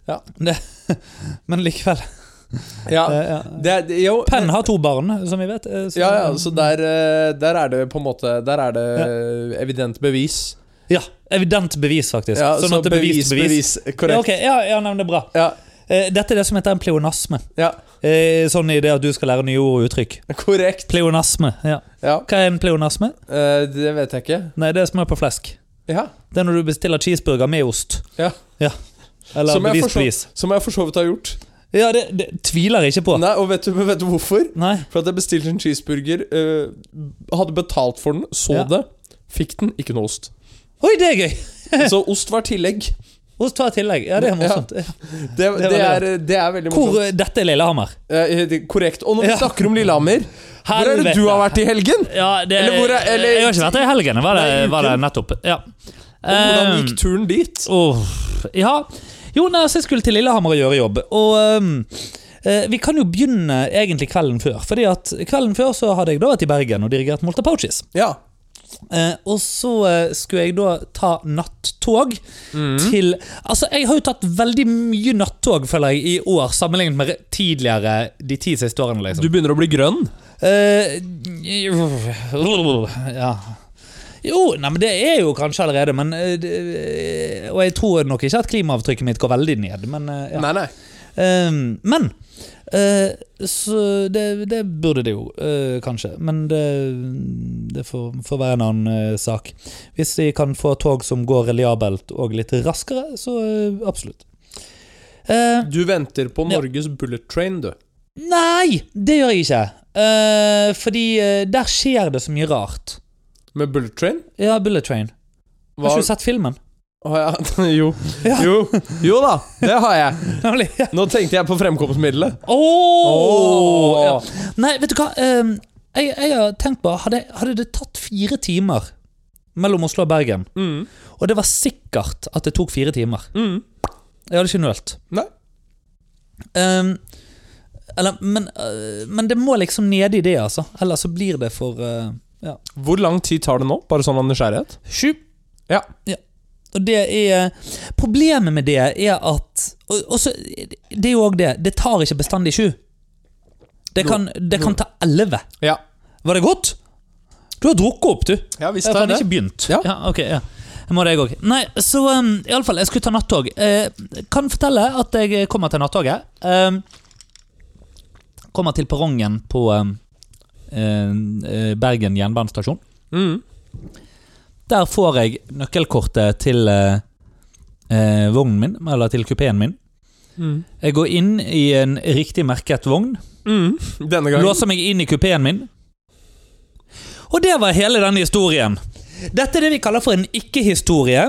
Ja. 0.09 0.17
Det, 0.41 0.57
men 1.51 1.61
likevel. 1.63 2.01
Ja. 2.89 3.05
Eh, 3.11 3.29
ja. 3.29 3.37
Det, 3.63 3.75
det, 3.87 3.99
jo, 4.03 4.23
Penn 4.27 4.49
har 4.49 4.63
to 4.67 4.77
barn, 4.77 5.11
som 5.27 5.39
vi 5.39 5.45
vet. 5.47 5.65
eh, 5.65 5.85
så- 5.89 5.99
Ja, 5.99 6.09
ja, 6.23 6.33
så 6.37 6.51
der, 6.55 6.73
eh, 6.81 7.33
der 7.39 7.55
er 7.55 7.67
det 7.69 7.89
på 7.89 7.97
en 7.97 8.03
måte 8.03 8.41
Der 8.45 8.57
er 8.59 8.71
det 8.71 9.57
evident 9.61 9.99
bevis. 10.01 10.55
Ja, 10.89 10.99
Evident 11.31 11.77
bevis, 11.79 12.09
faktisk. 12.11 12.41
Ja, 12.41 12.57
sånn 12.59 12.69
så 12.69 12.81
bevist 12.83 13.29
bevis. 13.31 13.77
bevis. 13.79 13.95
Korrekt. 13.95 14.11
Ja, 14.11 14.19
ok, 14.19 14.27
ja, 14.43 14.55
ja, 14.73 14.79
nei, 14.83 14.93
det 14.97 15.05
er 15.05 15.07
bra. 15.07 15.21
Ja, 15.33 15.51
Dette 16.11 16.31
er 16.31 16.35
det 16.35 16.45
som 16.47 16.55
heter 16.57 16.71
en 16.71 16.79
pleonasme. 16.79 17.39
ja, 17.57 17.71
Sånn 18.49 18.69
i 18.71 18.79
det 18.81 18.91
at 18.91 19.01
du 19.01 19.11
skal 19.13 19.27
lære 19.29 19.43
nye 19.45 19.57
ord 19.59 19.83
og 19.83 19.89
uttrykk. 19.89 20.19
korrekt. 20.35 20.87
Pleonasme. 20.89 21.53
ja 21.63 21.79
Ja, 22.03 22.19
Hva 22.19 22.33
er 22.37 22.47
en 22.47 22.59
pleonasme? 22.59 23.11
Uh, 23.29 23.65
det 23.71 23.95
vet 23.95 24.11
jeg 24.11 24.23
ikke. 24.25 24.51
Nei, 24.57 24.71
det 24.73 24.81
er 24.81 24.85
smør 24.91 25.05
på 25.07 25.17
flesk. 25.19 25.53
Ja, 25.87 26.07
Det 26.33 26.39
er 26.39 26.43
når 26.43 26.53
du 26.59 26.63
bestiller 26.63 26.97
cheeseburger 26.97 27.47
med 27.47 27.63
ost. 27.63 28.01
Ja. 28.17 28.31
Eller 29.35 29.53
Som 29.53 29.63
jeg 29.65 29.73
bevis 29.81 29.93
pris. 29.93 30.27
Som 30.33 30.51
jeg 30.51 30.61
for 30.61 30.71
så 30.71 30.85
vidt 30.85 30.95
har 30.95 31.03
gjort. 31.07 31.35
Ja, 31.73 31.91
det, 31.95 32.01
det 32.17 32.25
tviler 32.43 32.81
jeg 32.83 32.91
ikke 32.97 33.05
på. 33.07 33.13
Nei, 33.21 33.31
Og 33.39 33.47
vet 33.49 33.63
du, 33.63 33.71
vet 33.77 33.99
du 34.01 34.05
hvorfor? 34.09 34.43
Nei. 34.59 34.73
For 34.91 34.99
at 34.99 35.05
jeg 35.07 35.15
bestilte 35.15 35.47
en 35.53 35.59
cheeseburger, 35.59 36.25
eh, 36.35 36.67
hadde 37.37 37.53
betalt 37.55 37.99
for 38.01 38.13
den, 38.17 38.25
så 38.35 38.57
Ja. 38.59 38.63
det, 38.67 38.81
fikk 39.31 39.55
den, 39.61 39.71
ikke 39.79 39.93
noe 39.95 40.09
ost. 40.09 40.31
Oi, 40.83 40.95
det 40.99 41.07
er 41.13 41.15
gøy! 41.27 41.33
Så 41.93 42.01
ost 42.11 42.29
var 42.33 42.41
tillegg. 42.43 42.89
Ost 43.41 43.57
var 43.61 43.71
tillegg. 43.71 44.03
Ja, 44.09 44.19
det 44.19 44.31
er 44.33 44.35
morsomt. 44.35 44.69
Det, 44.75 44.83
det, 45.37 45.47
var 45.47 45.61
er, 45.71 46.17
det. 46.19 46.35
er 46.37 46.51
veldig 46.57 46.71
Hvor 46.73 46.89
morsomt. 46.91 47.05
eh, 47.07 47.13
Dette 47.21 47.41
er 47.41 47.47
Lillehammer. 47.47 47.93
Eh, 48.11 48.41
det- 48.51 48.59
korrekt. 48.69 49.03
Og 49.07 49.15
når 49.15 49.23
vi 49.23 49.29
Ja. 49.31 49.37
snakker 49.39 49.65
om 49.69 49.73
Lillehammer 49.79 50.19
Hvor 50.67 50.75
er 50.75 50.83
det 50.89 50.97
Helvete. 50.97 51.15
du 51.15 51.29
har 51.29 51.39
vært 51.49 51.57
i 51.57 51.65
helgen? 51.65 52.03
Ja, 52.13 52.45
det, 52.45 52.57
Eller 52.59 52.77
hvor 52.77 52.91
er- 52.97 53.07
eller- 53.13 53.31
jeg 53.37 53.43
har 53.45 53.53
ikke 53.53 53.63
vært 53.63 53.73
der 53.79 53.81
i 53.81 53.89
helgen. 53.93 54.21
Var 54.27 54.35
det, 54.35 54.43
Nei, 54.43 54.63
i 54.65 54.67
var 54.75 54.81
det 54.89 54.99
nettopp. 54.99 55.31
Ja. 55.47 55.55
Og 55.55 56.35
hvordan 56.35 56.85
gikk 56.85 56.97
turen 57.01 57.25
dit? 57.31 57.63
Åh, 57.69 58.03
ja 58.53 58.73
Jo, 59.37 59.47
nei, 59.53 59.65
så 59.67 59.79
jeg 59.79 59.87
skulle 59.87 60.05
til 60.05 60.17
Lillehammer 60.17 60.55
og 60.55 60.59
gjøre 60.61 60.79
jobb. 60.81 60.99
Og 61.11 61.37
um, 61.61 61.69
eh, 62.43 62.65
vi 62.71 62.79
kan 62.83 62.97
jo 62.99 63.05
begynne 63.07 63.63
egentlig 63.69 64.09
kvelden 64.11 64.41
før. 64.43 64.59
Fordi 64.67 64.87
at 64.89 65.13
kvelden 65.29 65.55
før 65.57 65.71
så 65.77 65.93
hadde 65.99 66.15
jeg 66.17 66.23
da 66.23 66.33
vært 66.33 66.43
i 66.47 66.51
Bergen 66.51 66.83
og 66.87 66.91
dirigert 66.93 67.23
Molta 67.27 67.45
Pouches. 67.45 67.83
Ja. 67.97 68.13
Eh, 68.91 69.13
og 69.27 69.35
så 69.43 69.71
eh, 69.89 70.13
skulle 70.15 70.45
jeg 70.47 70.55
da 70.59 70.77
ta 70.95 71.17
nattog 71.27 72.13
Mm. 72.53 72.77
til 72.91 73.15
Altså, 73.49 73.65
jeg 73.71 73.87
har 73.87 73.97
jo 73.97 74.03
tatt 74.05 74.21
veldig 74.37 74.63
mye 74.69 75.13
nattog, 75.17 75.65
føler 75.67 75.95
jeg, 75.95 76.01
i 76.05 76.15
år, 76.29 76.51
sammenlignet 76.53 76.97
med 76.99 77.11
tidligere 77.33 78.11
de 78.21 78.37
ti 78.37 78.53
siste 78.59 78.83
årene, 78.83 79.01
liksom. 79.05 79.23
Du 79.25 79.31
begynner 79.33 79.53
å 79.55 79.57
bli 79.57 79.67
grønn. 79.71 80.03
Eh, 80.45 80.99
ja. 83.15 83.31
Jo, 84.23 84.53
nei, 84.59 84.69
men 84.69 84.79
det 84.83 84.89
er 84.91 85.19
jo 85.23 85.31
kanskje 85.37 85.63
allerede, 85.65 85.93
men 85.97 86.11
eh, 86.13 87.47
Og 87.51 87.61
jeg 87.65 87.73
tror 87.77 88.03
nok 88.05 88.21
ikke 88.27 88.39
at 88.43 88.49
klimaavtrykket 88.51 89.07
mitt 89.07 89.19
går 89.21 89.31
veldig 89.33 89.55
ned, 89.63 89.87
men 89.89 90.09
eh, 90.13 90.27
ja. 90.35 90.41
Nei, 90.43 90.51
nei. 90.59 90.67
Eh, 91.15 91.49
Men 91.83 92.05
eh, 92.71 93.09
Så 93.49 94.07
det, 94.13 94.45
det 94.51 94.61
burde 94.83 95.03
det 95.03 95.15
jo, 95.15 95.25
eh, 95.41 95.79
kanskje. 95.83 96.13
Men 96.21 96.43
det, 96.51 96.61
det 97.75 97.83
får, 97.89 98.21
får 98.27 98.41
være 98.43 98.59
en 98.59 98.65
annen 98.69 98.93
eh, 99.11 99.17
sak. 99.19 99.51
Hvis 99.97 100.13
vi 100.21 100.29
kan 100.37 100.53
få 100.55 100.75
tog 100.79 101.03
som 101.07 101.25
går 101.27 101.49
reliabelt 101.51 102.13
og 102.13 102.37
litt 102.37 102.53
raskere, 102.65 103.15
så 103.19 103.35
eh, 103.41 103.81
absolutt. 103.89 104.23
Eh, 105.25 105.65
Du 105.69 105.81
venter 105.89 106.29
på 106.33 106.45
Ja. 106.51 106.61
Bullet 106.97 107.27
train, 107.29 107.61
du. 107.61 107.71
nei, 108.21 108.81
det 108.93 109.17
gjør 109.21 109.33
jeg 109.33 109.45
ikke. 109.45 109.63
Eh, 110.01 110.71
fordi 110.77 111.05
eh, 111.19 111.43
der 111.51 111.67
skjer 111.69 112.11
det 112.13 112.21
så 112.23 112.31
mye 112.37 112.47
rart. 112.49 112.99
Med 113.53 113.71
bullet 113.71 113.95
train? 113.95 114.21
Ja, 114.39 114.59
Bullet 114.59 114.85
Train. 114.85 115.09
Har 115.77 115.89
ikke 115.89 116.03
du 116.03 116.07
sett 116.07 116.23
filmen? 116.23 116.55
Å, 117.01 117.11
ja. 117.17 117.31
jo. 117.79 117.89
Ja. 118.23 118.37
jo. 118.45 118.55
Jo 119.03 119.17
da, 119.23 119.33
det 119.59 119.77
har 119.83 119.95
jeg. 119.97 120.87
Nå 120.97 121.07
tenkte 121.11 121.39
jeg 121.39 121.47
på 121.49 121.57
fremkomstmiddelet. 121.59 122.45
Oh! 122.45 123.09
oh 123.09 123.99
ja. 124.05 124.15
Nei, 124.61 124.75
vet 124.81 124.93
du 124.93 124.97
hva? 124.99 125.09
Eh, 125.17 125.55
jeg, 125.97 126.13
jeg 126.13 126.35
har 126.37 126.53
tenkt 126.61 126.83
på 126.85 126.93
Hadde, 127.03 127.25
hadde 127.35 127.57
det 127.59 127.71
tatt 127.75 127.99
fire 127.99 128.37
timer 128.39 128.91
mellom 129.59 129.83
Oslo 129.89 130.05
og 130.05 130.11
Bergen. 130.13 130.45
Mm. 130.55 130.85
Og 131.17 131.27
det 131.27 131.35
var 131.35 131.47
sikkert 131.49 132.29
at 132.31 132.47
det 132.47 132.55
tok 132.55 132.71
fire 132.71 132.93
timer. 132.95 133.25
Mm. 133.35 133.59
Jeg 134.29 134.37
hadde 134.37 134.47
ikke 134.47 134.63
nølt. 134.63 134.95
Nei. 135.11 135.27
Um, 136.55 136.95
eller, 137.99 138.15
men, 138.23 138.47
uh, 138.55 139.03
men 139.11 139.27
det 139.27 139.35
må 139.37 139.57
liksom 139.59 139.89
nede 139.91 140.21
i 140.21 140.23
det, 140.25 140.37
altså. 140.39 140.63
Ellers 140.79 141.03
så 141.03 141.11
blir 141.11 141.41
det 141.41 141.51
for 141.51 141.81
øh, 141.83 142.13
ja. 142.41 142.57
Hvor 142.73 142.97
lang 143.01 143.19
tid 143.21 143.43
tar 143.45 143.61
det 143.61 143.67
nå? 143.69 143.79
Bare 143.89 144.05
sånn 144.05 144.17
av 144.17 144.25
nysgjerrighet? 144.25 144.79
Sju. 144.89 145.13
Ja. 145.71 145.83
Og 146.71 146.83
det 146.87 146.97
er 147.05 147.51
Problemet 147.99 148.53
med 148.55 148.65
det 148.67 148.79
er 148.79 149.17
at 149.17 149.65
og, 149.91 149.97
og 150.07 150.17
så, 150.19 150.31
Det 150.89 151.09
er 151.09 151.13
jo 151.13 151.25
òg 151.27 151.37
det. 151.39 151.55
Det 151.63 151.75
tar 151.79 152.03
ikke 152.03 152.21
bestandig 152.23 152.55
sju. 152.55 152.69
Det 153.91 154.05
kan, 154.07 154.29
det 154.39 154.61
kan 154.63 154.75
ta 154.79 154.87
elleve. 155.03 155.41
Ja. 155.59 155.75
Var 156.23 156.37
det 156.37 156.43
godt? 156.45 156.75
Du 157.59 157.67
har 157.67 157.75
drukket 157.75 158.05
opp, 158.09 158.25
du. 158.25 158.37
Ja, 158.57 158.71
visst 158.71 158.87
Jeg 158.87 158.95
har 158.95 159.07
det. 159.07 159.19
ikke 159.19 159.29
begynt. 159.33 159.67
Ja. 159.69 159.81
ok, 160.09 160.21
ja. 160.23 160.39
Jeg 160.87 160.95
må 160.95 161.03
det, 161.05 161.11
jeg 161.13 161.21
òg. 161.23 161.33
Nei, 161.47 161.59
så 161.79 162.01
um, 162.09 162.31
iallfall, 162.49 162.79
jeg 162.81 162.89
skulle 162.89 163.05
ta 163.05 163.11
nattog. 163.13 163.51
Eh, 163.53 163.91
kan 164.33 164.49
fortelle 164.51 164.87
at 165.03 165.17
jeg 165.19 165.45
kommer 165.51 165.69
til 165.71 165.83
nattoget. 165.83 166.25
Um, 166.41 166.81
kommer 168.51 168.75
til 168.75 168.87
perrongen 168.89 169.41
på 169.51 169.67
um, 169.75 169.93
eh, 169.93 170.00
Bergen 170.71 172.15
jernbanestasjon. 172.15 172.77
Mm. 173.11 173.41
Der 174.71 174.87
får 174.87 175.19
jeg 175.19 175.41
nøkkelkortet 175.51 176.39
til 176.45 176.69
eh, 176.71 177.01
eh, 177.91 178.27
vognen 178.31 178.59
min, 178.61 178.77
eller 178.87 179.11
til 179.11 179.25
kupeen 179.27 179.59
min. 179.59 179.75
Mm. 180.39 180.61
Jeg 180.85 180.95
går 180.95 181.11
inn 181.11 181.33
i 181.43 181.65
en 181.75 181.97
riktig 181.99 182.45
merket 182.47 182.87
vogn. 182.87 183.17
Mm. 183.43 183.75
Denne 183.99 184.31
gangen. 184.31 184.45
Låser 184.47 184.69
meg 184.71 184.79
inn 184.79 185.03
i 185.03 185.09
kupeen 185.09 185.43
min. 185.43 185.61
Og 187.31 187.43
det 187.43 187.57
var 187.59 187.75
hele 187.75 187.99
denne 188.03 188.23
historien. 188.23 188.77
Dette 189.31 189.59
er 189.59 189.67
det 189.67 189.75
vi 189.75 189.83
kaller 189.83 190.03
for 190.03 190.15
en 190.15 190.27
ikke-historie. 190.35 191.27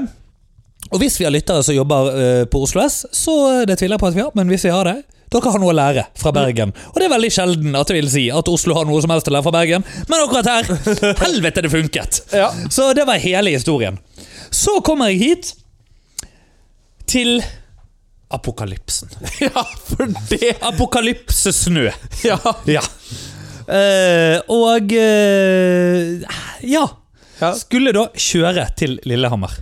Og 0.92 1.02
hvis 1.02 1.18
vi 1.18 1.26
har 1.26 1.34
lyttere 1.34 1.64
som 1.66 1.76
jobber 1.76 2.14
uh, 2.14 2.44
på 2.50 2.62
Oslo 2.62 2.82
S, 2.84 3.02
så 3.14 3.34
eh, 3.50 3.66
det 3.66 3.78
tviler 3.80 3.96
jeg 3.96 4.02
på 4.02 4.10
at 4.10 4.16
vi 4.16 4.22
har, 4.24 4.32
men 4.38 4.50
hvis 4.50 4.66
vi 4.66 4.72
har 4.74 4.86
det 4.88 4.98
dere 5.32 5.52
har 5.54 5.62
noe 5.62 5.72
å 5.72 5.76
lære 5.76 6.04
fra 6.18 6.32
Bergen. 6.36 6.74
Og 6.92 7.00
det 7.00 7.06
er 7.06 7.14
veldig 7.14 7.32
sjelden 7.32 7.78
at 7.78 7.90
jeg 7.90 8.02
vil 8.02 8.10
si 8.12 8.26
at 8.32 8.50
Oslo 8.52 8.76
har 8.76 8.88
noe 8.88 9.00
som 9.04 9.14
helst 9.14 9.30
å 9.30 9.34
lære 9.34 9.46
fra 9.46 9.54
Bergen, 9.56 9.86
men 10.10 10.24
akkurat 10.26 10.50
her 10.52 10.70
Helvete, 11.24 11.64
det 11.64 11.72
funket! 11.72 12.22
Ja. 12.36 12.50
Så 12.70 12.90
det 12.96 13.06
var 13.08 13.20
hele 13.22 13.54
historien. 13.54 13.98
Så 14.52 14.78
kommer 14.84 15.12
jeg 15.12 15.22
hit 15.22 15.52
til 17.08 17.42
apokalypsen. 18.32 19.12
ja, 19.46 19.64
for 19.84 20.08
det 20.30 20.54
Apokalypsesnø. 20.64 21.88
Ja. 22.24 22.38
Ja. 22.68 22.82
Eh, 23.72 24.38
og 24.52 24.92
eh, 24.96 26.22
ja. 26.66 26.86
Ja. 27.42 27.50
Skulle 27.58 27.92
da 27.94 28.06
kjøre 28.14 28.68
til 28.78 28.98
Lillehammer. 29.08 29.54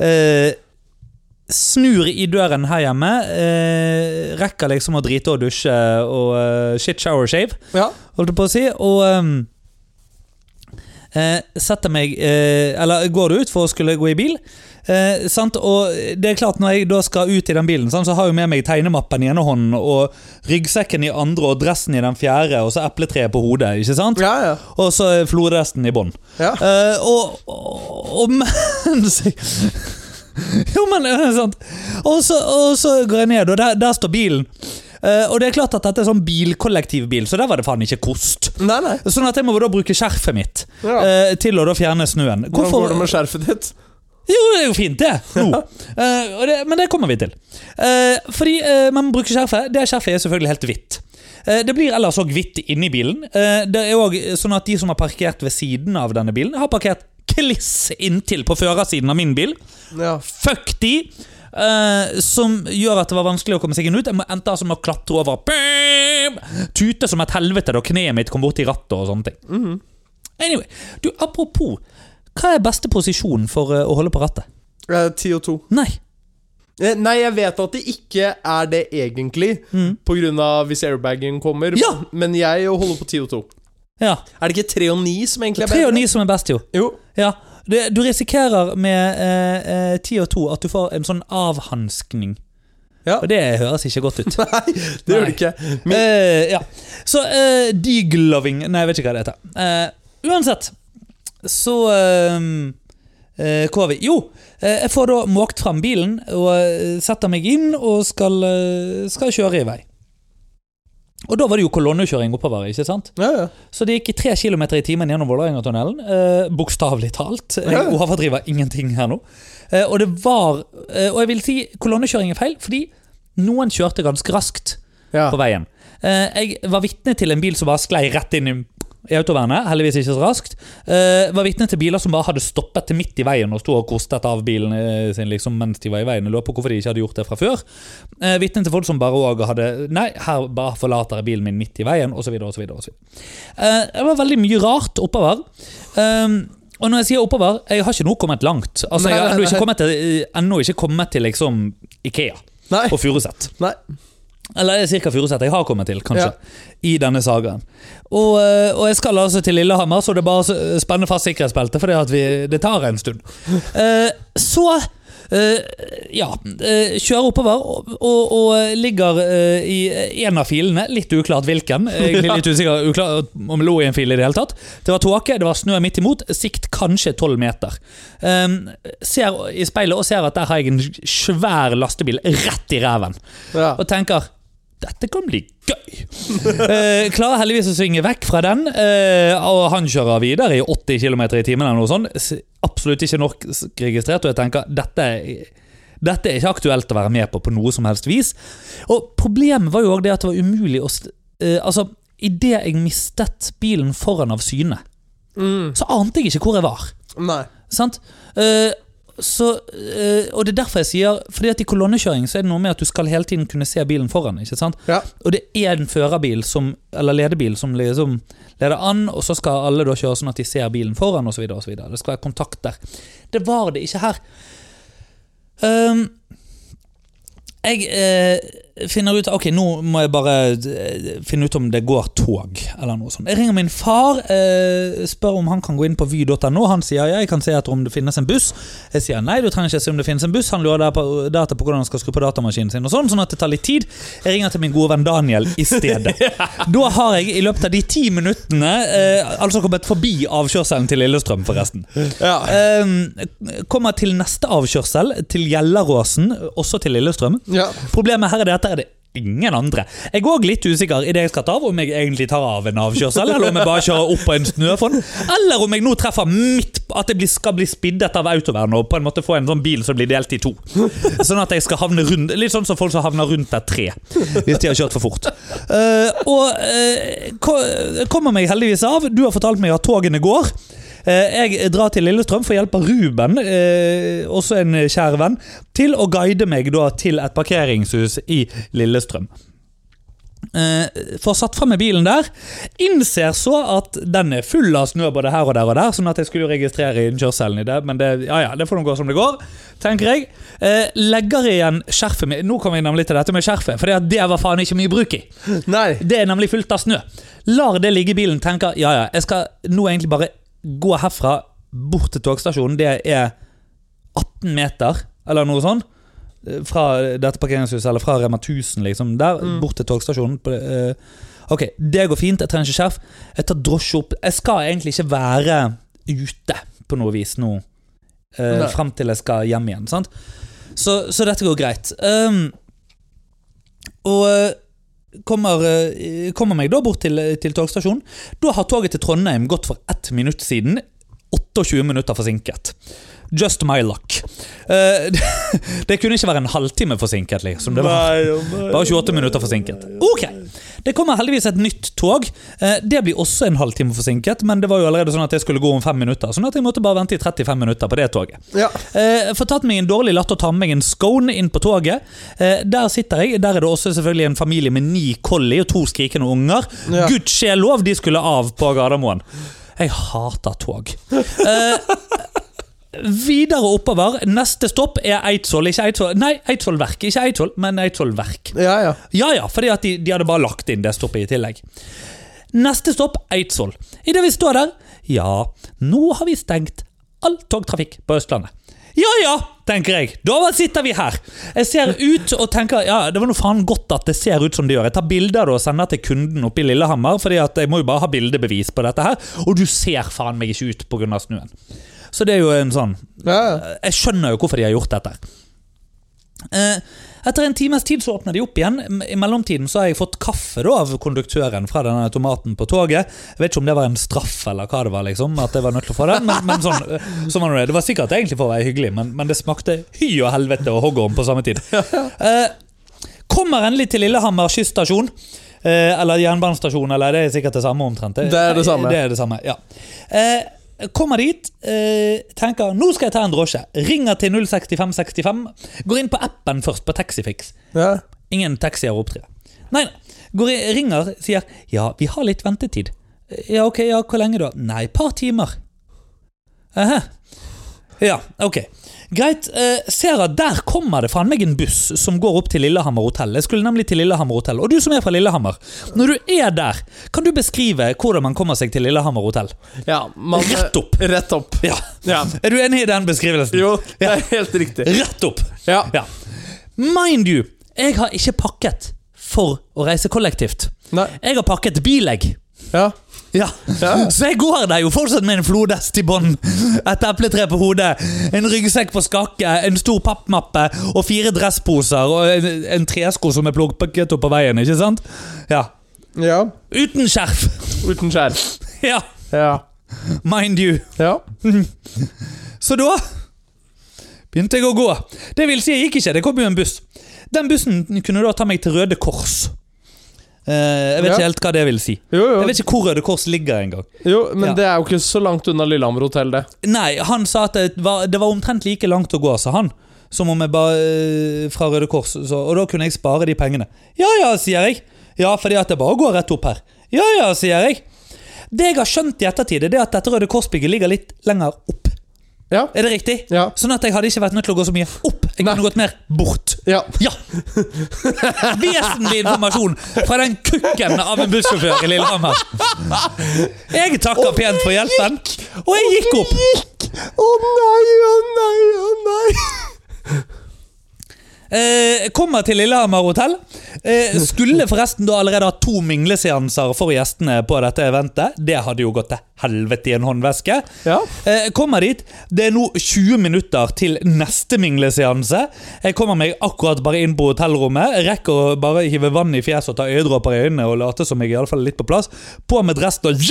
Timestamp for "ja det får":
298.46-298.78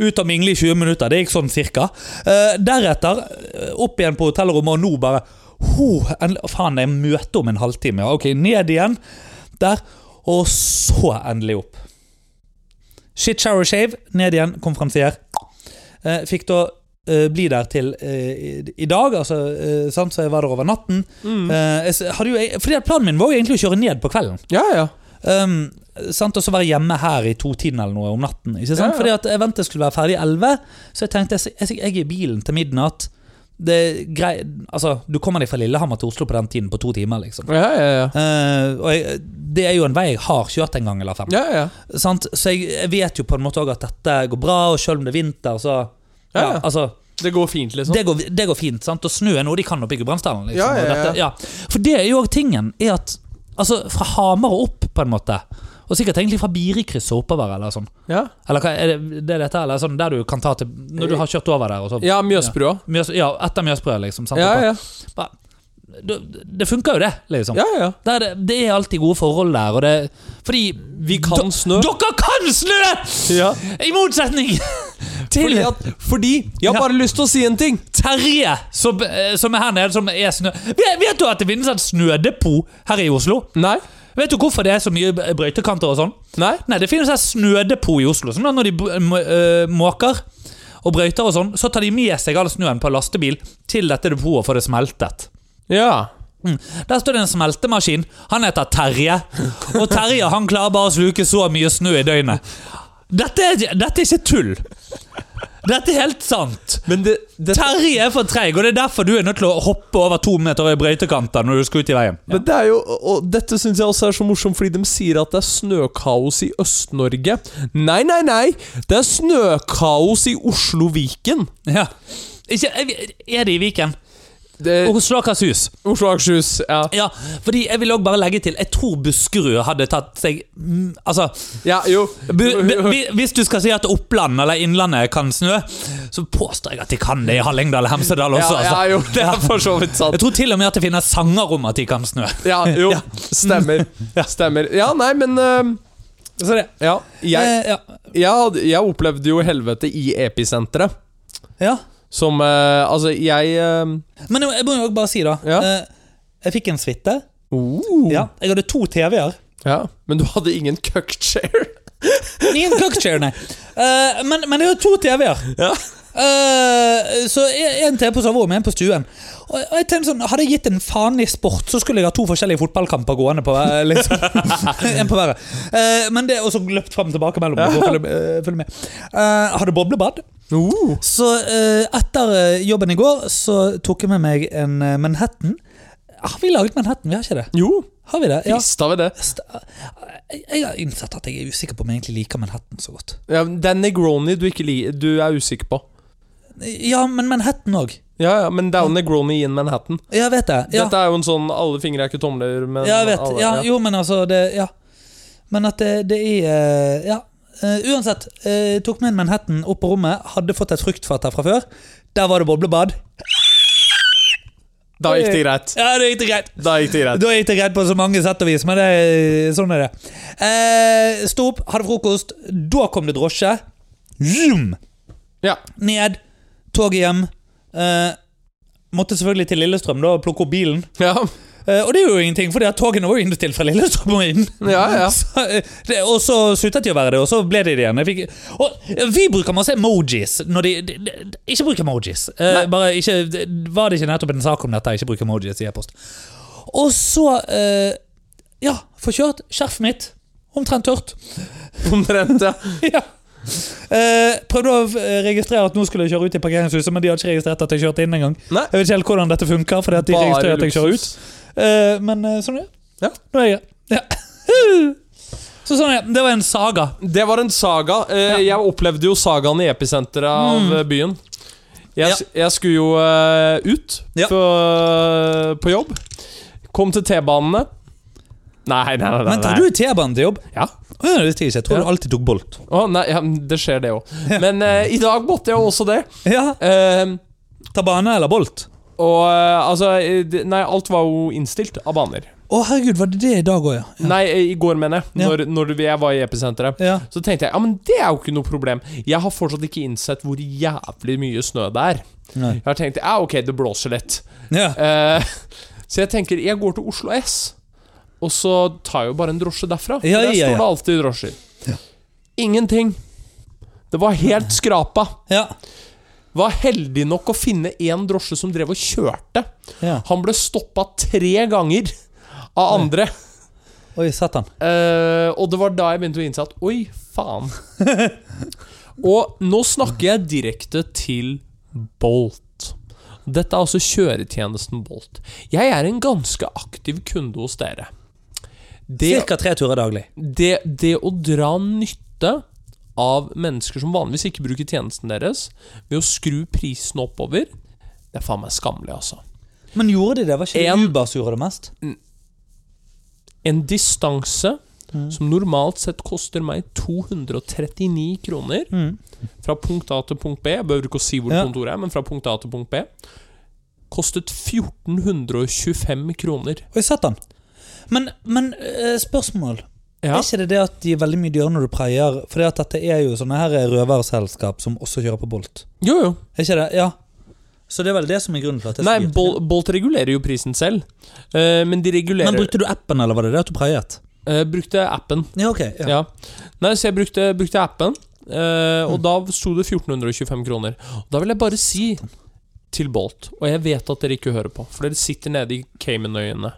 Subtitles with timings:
[0.00, 1.10] ut og mingle i 20 minutter.
[1.10, 1.90] Det gikk sånn cirka.
[2.24, 5.24] Eh, deretter eh, opp igjen på hotellrommet, og nå bare
[5.60, 5.88] ho,
[6.48, 8.06] Faen, jeg møter om en halvtime.
[8.16, 8.96] Ok, ned igjen.
[9.60, 9.82] Der.
[10.30, 11.80] Og så endelig opp.
[13.16, 13.98] Shit, shower, shave.
[14.16, 15.18] Ned igjen, konferansier.
[16.02, 16.62] Eh, fikk da
[17.10, 20.14] eh, bli der til eh, i, dag, altså, eh, sant?
[20.14, 21.02] så jeg var der over natten.
[21.24, 21.50] Mm.
[21.52, 24.40] Eh, jo, fordi at Planen min var jo egentlig å kjøre ned på kvelden.
[24.54, 24.88] Ja, ja.
[25.20, 25.66] Um,
[26.16, 26.38] sant?
[26.38, 28.56] Og så være hjemme her i to-tiden eller noe om natten.
[28.56, 28.86] Ikke sant?
[28.86, 28.98] Ja, ja.
[29.00, 30.60] Fordi at eventet skulle være ferdig i 11,
[30.94, 33.10] så jeg tenkte jeg, jeg, jeg er i bilen til midnatt.
[33.60, 33.78] Det
[34.16, 34.40] grei,
[34.72, 37.20] altså, Du kommer deg fra Lillehammer til Oslo på den tiden på to timer.
[37.20, 38.06] liksom Ja, ja, ja.
[38.14, 39.18] Uh, og jeg,
[39.52, 41.28] Det er jo en vei jeg har kjørt en gang eller fem.
[41.34, 41.66] ja, ja.
[41.98, 42.26] Sant?
[42.32, 45.02] Så jeg, jeg vet jo på en måte òg at dette går bra, og selv
[45.02, 45.76] om det er vinter, så
[46.34, 47.94] altså, Det går fint, liksom.
[47.94, 48.84] det, går, det går fint.
[48.84, 49.04] sant?
[49.04, 50.46] Og snø er noe de kan oppe i Gudbrandsdalen.
[50.48, 51.12] Liksom, Ja, ja, ja.
[51.26, 51.30] ja.
[51.68, 53.18] For det er jo også tingen, er at
[53.60, 55.36] altså, fra Hamar og opp, på en måte,
[55.90, 57.88] og sikkert egentlig fra Birikrysset oppover, eller sånn.
[58.08, 60.68] Ja, Eller hva er det, det er dette, eller sånn der du kan ta til
[60.70, 62.04] Når du har kjørt over der og sånn.
[62.06, 62.76] ja Mjøsbrua.
[62.86, 64.30] Mjøs, ja, etter Mjøsbrua, liksom.
[64.30, 64.38] Sant?
[64.40, 64.74] Ja, ja.
[65.18, 65.34] Bare-
[65.90, 67.12] Det, funker jo, det.
[67.34, 67.88] liksom ja, ja.
[68.06, 69.74] det, er, det er alltid gode forhold der.
[69.74, 70.10] Og det,
[70.46, 70.60] fordi
[71.00, 71.80] Vi kan snø.
[71.82, 72.78] Dere kan snø!
[73.34, 73.50] Ja.
[73.82, 74.52] I motsetning
[75.34, 76.80] til Fordi, at, fordi Jeg har Ja.
[76.80, 77.80] bare lyst til å si en ting.
[77.92, 80.52] Terje, som, eh, som er her nede, som er snø...
[80.68, 83.40] Vet, vet du at det finnes et snødepot her i Oslo?
[83.56, 83.78] Nei.
[84.20, 86.14] Vet du hvorfor det er så mye brøytekanter og sånn?
[86.40, 86.54] Nei.
[86.68, 88.34] Nei, det finnes snødepot i Oslo.
[88.36, 90.20] Sånn da når de øh, måker
[90.80, 93.36] og brøyter og sånn, så tar de med seg all snøen på lastebil
[93.70, 95.28] til dette depotet for det smeltet.
[95.72, 96.10] Ja.
[96.46, 96.56] Mm.
[96.88, 98.04] Der står det en smeltemaskin.
[98.32, 99.18] Han heter Terje.
[99.76, 102.54] Og Terje han klarer bare å sluke så mye snø i døgnet.
[103.10, 104.54] Dette er, dette er ikke tull.
[105.68, 106.78] Dette er helt sant.
[106.88, 109.48] Men det, det, Terje er for treig, og det er derfor du er nødt til
[109.50, 112.18] å hoppe over to meter i brøytekanter når du skal ut i veien.
[112.30, 115.20] men det er jo Og dette syns jeg også er så morsomt, fordi de sier
[115.20, 117.36] at det er snøkaos i Øst-Norge.
[117.76, 118.44] Nei, nei, nei!
[118.88, 121.44] Det er snøkaos i Oslo-Viken.
[121.68, 121.86] Ja.
[122.50, 122.72] Ikke,
[123.28, 123.92] er det i Viken?
[124.64, 125.70] Det- Oslo og Akershus.
[125.84, 126.50] Oslo og Akershus.
[126.68, 126.82] Ja.
[126.92, 127.08] Ja,
[127.44, 131.28] fordi jeg vil også bare legge til Jeg tror Buskerud hadde tatt seg mm, Altså
[131.64, 132.06] ja, jo.
[133.16, 135.58] Hvis du skal si at Oppland eller Innlandet kan snø,
[136.10, 138.56] så påstår jeg at de kan det i Hallingdal og Hemsedal også.
[138.60, 138.90] ja, altså.
[138.90, 140.16] jo, det er for så vidt sant.
[140.16, 142.26] Jeg tror til og med at det finnes sanger om at de kan snø.
[142.48, 142.92] Ja, jo.
[143.42, 143.84] Stemmer.
[144.34, 144.68] Stemmer.
[144.76, 145.76] Ja, nei, men uh...
[146.40, 146.62] Sorry.
[146.80, 146.98] Ja.
[147.20, 147.80] Jeg, eh,
[148.16, 150.94] jeg, jeg opplevde jo helvete i episenteret.
[151.60, 151.76] ja.
[152.10, 155.36] Som øh, Altså, jeg øhm, Men jeg må jo bare si, da.
[155.46, 155.60] Ja.
[155.62, 155.84] eh,
[156.44, 157.20] Jeg fikk en suite.
[157.52, 158.10] oh.
[158.12, 159.32] Ja, jeg hadde to TV-er.
[159.66, 159.78] ja.
[160.08, 161.50] Men du hadde ingen cuckchair?
[162.54, 163.28] Ingen cookchair, nei.
[163.76, 165.36] Eh, men, men jeg hadde to TV-er.
[165.60, 165.70] Ja.
[166.20, 167.44] Eh, så
[167.86, 169.04] en TV på soverommet, en på stuen.
[169.50, 172.06] Og og jeg tenkte sånn, Hadde jeg gitt en faen i sport, så skulle jeg
[172.08, 174.16] ha to forskjellige fotballkamper gående på hver- liksom.
[175.00, 175.34] En på hver.
[175.74, 177.72] Eh, men det Og så løpt fram og tilbake mellom dem.
[177.76, 178.76] for å Følge, eh, følge med.
[179.12, 180.22] Eh, hadde boblebad.
[180.52, 180.96] Oh.
[181.04, 185.54] Så eh, etter eh, jobben i går så tok jeg med meg en eh, Manhattan.
[186.20, 187.08] Har vi laget Manhattan?
[187.10, 187.46] Vi har ikke det.
[187.56, 188.40] Jo, Har vi det?
[188.50, 188.56] Ja.
[188.58, 189.10] visst har vi det.
[190.30, 192.92] Jeg jeg har innsett at jeg er usikker på om jeg egentlig liker Manhattan så
[192.94, 193.16] godt.
[193.30, 195.80] Ja, det er Negroni du, ikke liker, du er usikker på.
[196.60, 197.96] Ja, men Manhattan òg.
[198.20, 199.98] Ja, ja, men det er jo Negroni in Manhattan.
[200.12, 200.58] Jeg vet det.
[200.74, 203.22] Ja, Dette er jo en sånn alle fingre er ikke tomler, men ja jeg vet.
[203.26, 204.66] alle, Ja, jo, men altså det, Ja.
[205.50, 207.20] Men at det, det er eh, Ja.
[207.60, 210.22] Eh, uansett, uh, tok med en Manhattan opp på rommet.
[210.34, 211.66] Hadde fått et fruktfat her fra før.
[212.16, 212.94] Der var det boblebad.
[215.00, 215.74] Da gikk det greit.
[215.80, 216.48] Ja, det gikk det greit.
[216.60, 217.20] Da gikk det greit.
[217.22, 218.88] Da gikk det greit på så mange sett og vis, men det,
[219.56, 219.90] sånn er det.
[220.40, 222.34] Uh, Sto opp, hadde frokost.
[222.48, 223.54] Da kom det drosje.
[224.20, 224.74] Zoom!
[225.44, 225.56] Ja.
[225.80, 226.18] Ned.
[226.76, 227.22] Toget hjem.
[227.76, 228.12] Uh,
[228.96, 230.84] måtte selvfølgelig til Lillestrøm da og plukke opp bilen.
[231.00, 231.14] ja.
[231.66, 234.46] Eh, og det er jo ingenting, for togene var jo innstilt fra Lillestrøm og inn.
[234.70, 235.08] Ja, ja.
[235.20, 237.84] Så, eh, det, og så sluttet de å være det, og så ble de det
[237.84, 238.02] igjen.
[238.08, 238.22] Fikk,
[238.56, 240.38] og eh, vi bruker masse emojis.
[240.48, 242.28] Når de, de, de, ikke bruk emojis.
[242.36, 243.46] Eh, bare ikke, det-
[243.76, 244.96] Var det ikke nettopp en sak om dette?
[244.96, 245.92] Ikke bruk emojis i e-post.
[246.76, 247.92] Og så eh,
[248.64, 250.10] Ja, få kjørt skjerfet mitt.
[250.56, 251.14] Omtrent tørt.
[251.94, 252.54] Omtrent, ja.
[252.96, 253.02] ja.
[253.90, 254.80] Eh, prøvde å
[255.24, 257.72] registrere at nå skulle jeg kjøre ut i parkeringshuset, men de hadde ikke registrert at
[257.74, 258.34] jeg kjørte inn engang.
[258.50, 260.96] Jeg vet ikke helt hvordan dette funker, fordi at de Bare registrerer at jeg kjører
[260.98, 261.06] ut.
[261.56, 263.06] Eh, men eh, sånn er det.
[263.06, 263.10] Ja.
[263.34, 263.60] Nå er jeg
[263.90, 264.02] ja.
[265.70, 266.22] Så sånn er det.
[266.22, 266.88] Var en saga.
[267.00, 268.00] Det var en saga.
[268.10, 270.88] Eh, Jeg opplevde jo sagaen i episenteret av mm.
[270.90, 271.16] byen.
[271.94, 272.16] Jeg, Ja.
[272.44, 274.26] jeg skulle jo eh, ut Ja.
[274.30, 274.40] på,
[275.62, 275.92] på jobb.
[276.74, 277.66] Kom til T-banene.
[278.70, 279.10] Nei, nei, nei.
[279.10, 280.38] nei, Men tar du T-banen til jobb?
[280.54, 280.66] Ja.
[281.00, 281.82] Ja, det jeg tror Ja.
[281.84, 282.58] du alltid tok Bolt.
[282.68, 284.10] Å, nei ja, det skjer, det òg.
[284.42, 286.02] Men eh, i dag måtte jeg også det.
[286.28, 287.16] Ja, Eh,
[287.74, 288.66] Ta bane eller Bolt?
[289.00, 292.28] Og eh, altså eh, Nei, alt var jo innstilt av baner.
[292.50, 293.84] Å, herregud, var det det i dag òg, ja?
[294.00, 294.06] ja?
[294.10, 295.20] Nei, eh, i går, mener jeg.
[295.22, 296.80] Når, når jeg var i episenteret.
[296.82, 296.96] Ja.
[297.12, 298.82] Så tenkte jeg ja, men det er jo ikke noe problem.
[299.06, 302.02] Jeg har fortsatt ikke innsett hvor jævlig mye snø det er.
[302.34, 302.56] Nei.
[302.58, 304.20] Jeg har tenkt ja, ok, det blåser litt.
[304.54, 304.72] ja.
[304.74, 305.34] Eh,
[305.90, 307.36] så jeg tenker jeg går til Oslo S,
[308.22, 308.54] og så
[308.86, 309.96] tar jeg jo bare en drosje derfra.
[310.06, 311.38] Ja, der står det alltid drosjer.
[312.40, 312.92] Ingenting.
[313.90, 315.06] Det var helt skrapa.
[315.30, 315.46] ja.
[316.36, 319.44] Var heldig nok å finne én drosje som drev og kjørte.
[319.82, 319.98] ja.
[320.10, 321.90] Han ble stoppa tre ganger
[322.54, 323.08] av andre.
[323.98, 324.46] Oi, satan.
[324.62, 327.50] Uh, og det var da jeg begynte å innse at oi, faen.
[329.12, 331.38] og nå snakker jeg direkte til
[332.02, 332.72] Bolt.
[333.26, 335.20] Dette er altså kjøretjenesten Bolt.
[335.52, 337.90] Jeg er en ganske aktiv kunde hos dere.
[338.86, 340.06] Det, Cirka tre turer daglig.
[340.14, 342.40] det, det å dra nytte
[343.00, 345.46] av mennesker som vanligvis ikke bruker tjenesten deres,
[345.88, 347.46] ved å skru prisen oppover,
[348.12, 349.20] det er faen meg skammelig, altså.
[349.78, 350.36] Men gjorde de det?
[350.40, 351.70] Var ikke En- det Uber som gjorde det mest?
[353.44, 354.58] En distanse
[354.90, 358.98] som normalt sett koster meg 239 kroner Mm.
[359.44, 361.44] fra punkt A til punkt B Jeg behøver ikke å si hvor Ja.
[361.46, 362.82] kontoret er, men fra punkt A til punkt B
[363.90, 366.56] kostet 1425 kroner.
[366.76, 367.16] Oi, satan.
[367.90, 369.62] Men, men eh, spørsmål.
[370.00, 370.14] Ja.
[370.16, 372.14] Er ikke det det at de er veldig mye dyrere når du preier?
[372.32, 375.66] For det at dette er jo sånne her røverselskap som også kjører på Bolt.
[375.84, 376.10] Jo, jo.
[376.36, 376.68] Er ikke det?
[376.78, 376.90] Ja.
[377.70, 379.12] Så det er vel det som er grunnen til at det er så Nei, dyrt.
[379.14, 380.86] Bol Bolt regulerer jo prisen selv.
[381.36, 383.98] Eh, men de regulerer Men brukte du appen, eller var det det at du preiet?
[384.26, 385.26] Eh, Brukte appen.
[385.38, 385.60] Ja, ok.
[385.78, 385.90] Ja.
[385.92, 386.00] Ja.
[386.64, 387.94] Nei, så jeg brukte, brukte appen,
[388.26, 390.74] eh, og da sto det 1425 kroner.
[391.04, 391.86] Og da vil jeg bare si
[392.74, 395.62] til Bolt, og jeg vet at dere ikke hører på, for dere sitter nede i
[395.82, 396.52] Caymanøyene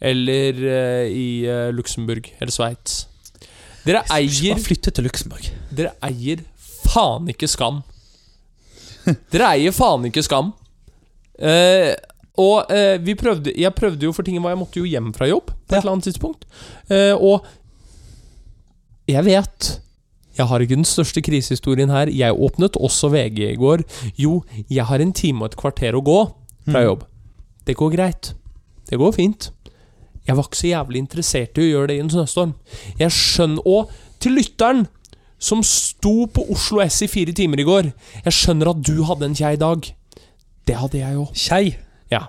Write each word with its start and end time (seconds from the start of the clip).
eller 0.00 0.62
eh, 0.68 1.06
i 1.12 1.28
eh, 1.46 1.68
Luxembourg 1.74 2.28
eller 2.40 2.52
Sveits. 2.54 3.06
Dere 3.86 4.02
eier 4.12 4.58
flytte 4.60 4.90
til 4.92 5.06
Luxembourg. 5.08 5.46
Dere 5.72 5.94
eier 6.04 6.42
faen 6.88 7.28
ikke 7.32 7.48
skam. 7.48 7.82
Dere 9.32 9.52
eier 9.54 9.72
faen 9.72 10.04
ikke 10.10 10.22
skam. 10.26 10.52
Eh, 11.38 11.94
og 12.38 12.70
eh, 12.74 12.96
vi 13.02 13.14
prøvde 13.18 13.52
Jeg 13.54 13.74
prøvde 13.74 14.04
jo 14.06 14.12
for 14.14 14.26
tingen 14.26 14.42
var 14.42 14.50
Jeg 14.52 14.58
måtte 14.60 14.80
jo 14.80 14.86
hjem 14.90 15.12
fra 15.14 15.26
jobb 15.30 15.48
på 15.52 15.74
et 15.74 15.78
eller 15.80 15.92
annet 15.96 16.06
tidspunkt. 16.08 16.44
Eh, 16.90 17.14
og 17.14 17.46
jeg 19.08 19.24
vet 19.24 19.68
Jeg 20.38 20.46
har 20.50 20.62
ikke 20.62 20.76
den 20.78 20.86
største 20.86 21.22
krisehistorien 21.24 21.90
her. 21.90 22.10
Jeg 22.14 22.34
åpnet 22.36 22.76
også 22.78 23.08
VG 23.10 23.40
i 23.52 23.56
går. 23.58 23.82
Jo, 24.20 24.42
jeg 24.70 24.84
har 24.86 25.02
en 25.02 25.12
time 25.16 25.42
og 25.46 25.50
et 25.52 25.56
kvarter 25.58 25.96
å 25.98 26.02
gå 26.04 26.18
fra 26.68 26.82
Mm. 26.82 26.84
jobb. 26.84 27.02
Det 27.66 27.74
går 27.76 27.90
greit. 27.96 28.34
Det 28.90 28.98
går 29.00 29.12
fint. 29.16 29.50
Jeg 30.28 30.36
var 30.36 30.46
ikke 30.46 30.60
så 30.60 30.70
jævlig 30.70 31.02
interessert 31.02 31.58
i 31.58 31.64
å 31.64 31.70
gjøre 31.72 31.90
det 31.90 31.98
i 31.98 32.04
en 32.04 32.12
snøstorm. 32.12 32.54
Jeg 33.00 33.14
skjønner 33.16 33.64
Og 33.66 33.92
til 34.20 34.36
lytteren 34.36 34.86
som 35.38 35.62
sto 35.64 36.26
på 36.34 36.44
Oslo 36.52 36.82
S 36.84 37.00
i 37.06 37.10
fire 37.10 37.32
timer 37.32 37.62
i 37.62 37.66
går. 37.66 37.92
Jeg 38.26 38.34
skjønner 38.34 38.72
at 38.72 38.82
du 38.84 38.96
hadde 39.06 39.30
en 39.30 39.38
kjei 39.38 39.54
dag. 39.60 39.86
Det 40.66 40.76
hadde 40.76 41.00
jeg 41.00 41.20
òg. 41.22 41.30
Kjei? 41.38 41.76
Ja. 42.12 42.26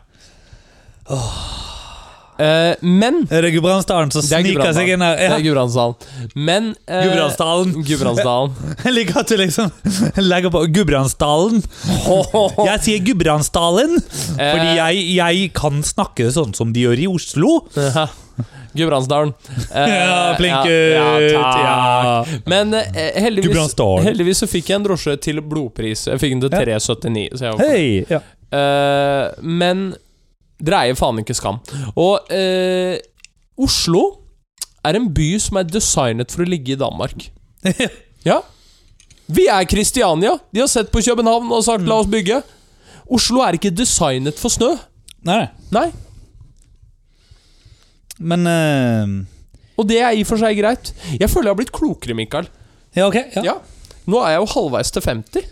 Eh, 2.40 2.76
men 2.82 3.26
Er 3.28 3.44
det 3.44 3.50
Gudbrandsdalen 3.52 4.14
som 4.16 4.22
er 4.24 4.44
sniker 4.46 4.72
seg 4.78 4.94
inn 4.94 5.02
her? 5.04 5.18
Det 5.20 5.26
er 5.36 5.42
Gudbrandsdalen. 5.44 5.96
Men 6.40 6.70
uh, 6.88 7.02
Gudbrandsdalen. 7.04 7.74
Gudbrandsdalen. 7.84 8.54
Jeg 8.86 8.96
liker 8.96 9.20
at 9.20 9.34
du 9.34 9.36
liksom 9.42 9.74
legger 10.24 10.54
på 10.54 10.62
Gudbrandsdalen. 10.72 11.60
Jeg 12.70 12.80
sier 12.88 13.04
Gudbrandsdalen 13.10 14.00
fordi 14.00 14.70
Eh, 14.70 14.76
jeg, 14.78 15.04
jeg 15.18 15.52
kan 15.58 15.80
snakke 15.84 16.30
sånn 16.32 16.54
som 16.56 16.72
de 16.76 16.86
gjør 16.88 17.00
i 17.04 17.08
Oslo. 17.12 17.60
ja. 17.76 18.08
Gudbrandsdalen. 18.78 19.32
Eh, 19.76 19.90
Ja, 19.90 20.36
flink 20.38 20.54
ja, 20.54 20.64
gutt. 20.64 21.24
ja, 21.26 21.40
takk. 21.42 21.62
Ja. 21.66 22.42
Men 22.50 22.74
heldigvis, 23.20 23.74
heldigvis 24.06 24.44
så 24.46 24.48
fikk 24.50 24.70
jeg 24.72 24.80
en 24.80 24.86
drosje 24.88 25.16
til 25.26 25.42
blodpris. 25.42 26.06
Jeg 26.08 26.22
fikk 26.22 26.38
den 26.38 26.44
til 26.46 26.54
379. 26.56 27.40
Så 27.42 27.50
jeg 27.50 27.58
var! 27.60 28.14
Ja. 28.16 28.22
Eh, 28.60 29.26
men 29.44 29.90
dere 30.60 30.84
eier 30.86 30.98
faen 31.00 31.22
ikke 31.22 31.36
skam. 31.38 31.60
Og 31.96 32.30
eh, 32.36 32.98
Oslo 33.60 34.04
er 34.88 34.96
en 35.00 35.10
by 35.16 35.30
som 35.40 35.60
er 35.62 35.68
designet 35.68 36.32
for 36.32 36.44
å 36.46 36.50
ligge 36.50 36.76
i 36.76 36.80
Danmark. 36.80 37.30
Ja. 38.28 38.42
Vi 39.32 39.46
er 39.48 39.64
Kristiania. 39.64 40.34
De 40.52 40.60
har 40.60 40.68
sett 40.68 40.90
på 40.92 41.00
København 41.06 41.48
og 41.56 41.62
sagt 41.64 41.86
'la 41.88 42.02
oss 42.02 42.10
bygge'. 42.12 42.42
Oslo 43.08 43.40
er 43.46 43.56
ikke 43.56 43.72
designet 43.72 44.36
for 44.36 44.52
snø. 44.52 44.74
Nei, 45.24 45.48
Nei. 45.72 45.86
men 48.20 48.48
uh... 48.48 49.26
Og 49.80 49.88
det 49.88 50.02
er 50.04 50.12
i 50.18 50.26
og 50.26 50.28
for 50.28 50.42
seg 50.42 50.58
greit. 50.60 50.92
Jeg 51.16 51.30
føler 51.32 51.48
jeg 51.48 51.54
har 51.56 51.60
blitt 51.62 51.72
klokere, 51.72 52.16
Mikael. 52.18 52.50
Ja, 52.98 53.08
ok. 53.08 53.16
Ja. 53.38 53.44
Ja. 53.46 53.54
Nå 54.10 54.20
er 54.26 54.34
jeg 54.36 54.42
jo 54.44 54.50
halvveis 54.58 54.92
til 54.92 55.06
50. 55.06 55.46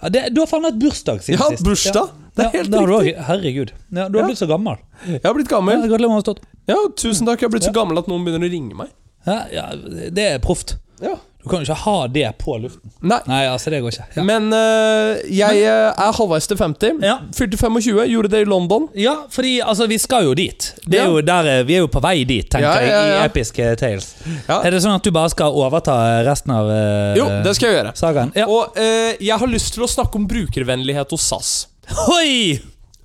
Ja, 0.00 0.08
det, 0.14 0.22
du 0.32 0.40
har 0.40 0.48
faen 0.48 0.64
hatt 0.64 0.78
bursdag 0.80 1.20
siden 1.26 1.42
Ja, 1.42 1.50
sist. 1.52 1.64
bursdag. 1.66 2.14
Det 2.34 2.44
er 2.46 2.50
helt 2.58 2.70
det 2.70 2.78
har 2.80 2.86
du 2.86 2.92
riktig. 2.98 3.14
også. 3.16 3.26
Herregud. 3.28 3.72
Ja, 3.94 4.08
du 4.08 4.18
har 4.18 4.26
blitt 4.28 4.38
så 4.42 4.48
gammel. 4.50 4.76
Jeg 5.06 5.20
har 5.24 5.34
blitt 5.34 5.50
Ja, 5.50 5.56
gammel. 5.58 5.84
gratulerer 5.86 6.08
med 6.10 6.18
å 6.18 6.22
ha 6.22 6.26
stått. 6.26 6.40
Ja, 6.66 6.80
tusen 6.96 7.26
takk. 7.26 7.40
Jeg 7.40 7.48
har 7.50 7.54
blitt 7.58 7.68
så 7.68 7.74
gammel 7.74 7.98
at 7.98 8.08
noen 8.10 8.24
begynner 8.26 8.48
å 8.48 8.50
ringe 8.50 8.74
meg. 8.74 8.88
Ja, 9.26 9.44
ja, 9.52 9.68
det 10.10 10.18
er 10.34 10.38
proft. 10.42 10.76
Ja. 11.00 11.14
Du 11.44 11.50
kan 11.50 11.60
jo 11.60 11.66
ikke 11.68 11.76
ha 11.84 12.06
det 12.08 12.38
på 12.40 12.54
luften. 12.58 12.88
Nei. 13.04 13.18
Nei, 13.28 13.42
altså, 13.52 13.68
det 13.68 13.82
går 13.84 13.92
ikke. 13.92 14.04
Ja, 14.16 14.22
Men 14.24 14.46
eh, 14.56 15.18
jeg 15.28 15.58
eh, 15.60 15.92
er 15.92 16.12
halvveis 16.16 16.46
til 16.48 16.56
50. 16.56 17.02
Ja. 17.04 17.18
Fylte 17.36 17.58
25, 17.60 18.06
gjorde 18.08 18.30
det 18.32 18.40
i 18.40 18.48
London. 18.48 18.86
ja 18.96 19.12
fordi 19.28 19.60
altså, 19.60 19.86
vi 19.86 19.98
skal 20.00 20.24
jo 20.24 20.32
dit. 20.34 20.70
Det 20.88 20.98
er 21.00 21.04
Ja. 21.04 21.10
jo 21.12 21.20
der, 21.20 21.46
eh, 21.58 21.62
vi 21.68 21.74
er 21.76 21.80
jo 21.84 21.88
på 21.92 22.00
vei 22.00 22.24
dit, 22.24 22.48
tenker 22.48 22.64
Ja, 22.64 22.80
ja, 22.80 22.86
ja. 22.88 23.04
jeg, 23.04 23.20
i 23.20 23.28
episke 23.28 23.76
tales. 23.76 24.14
Ja. 24.48 24.62
Er 24.64 24.70
det 24.70 24.80
sånn 24.82 24.94
at 24.96 25.02
du 25.04 25.10
bare 25.10 25.28
skal 25.28 25.52
overta 25.52 26.24
resten 26.24 26.50
av 26.56 26.70
eh, 26.70 27.14
Jo, 27.20 27.28
det 27.44 27.54
skal 27.56 27.68
jeg 27.74 27.76
gjøre. 27.84 27.92
sagaen? 28.00 28.32
Ja. 28.34 28.46
Og 28.48 28.72
eh, 28.80 29.12
jeg 29.20 29.38
har 29.38 29.46
lyst 29.52 29.74
til 29.74 29.84
å 29.84 29.86
snakke 29.88 30.16
om 30.16 30.26
brukervennlighet 30.26 31.10
hos 31.12 31.28
SAS. 31.28 31.66
Oi! 32.10 32.60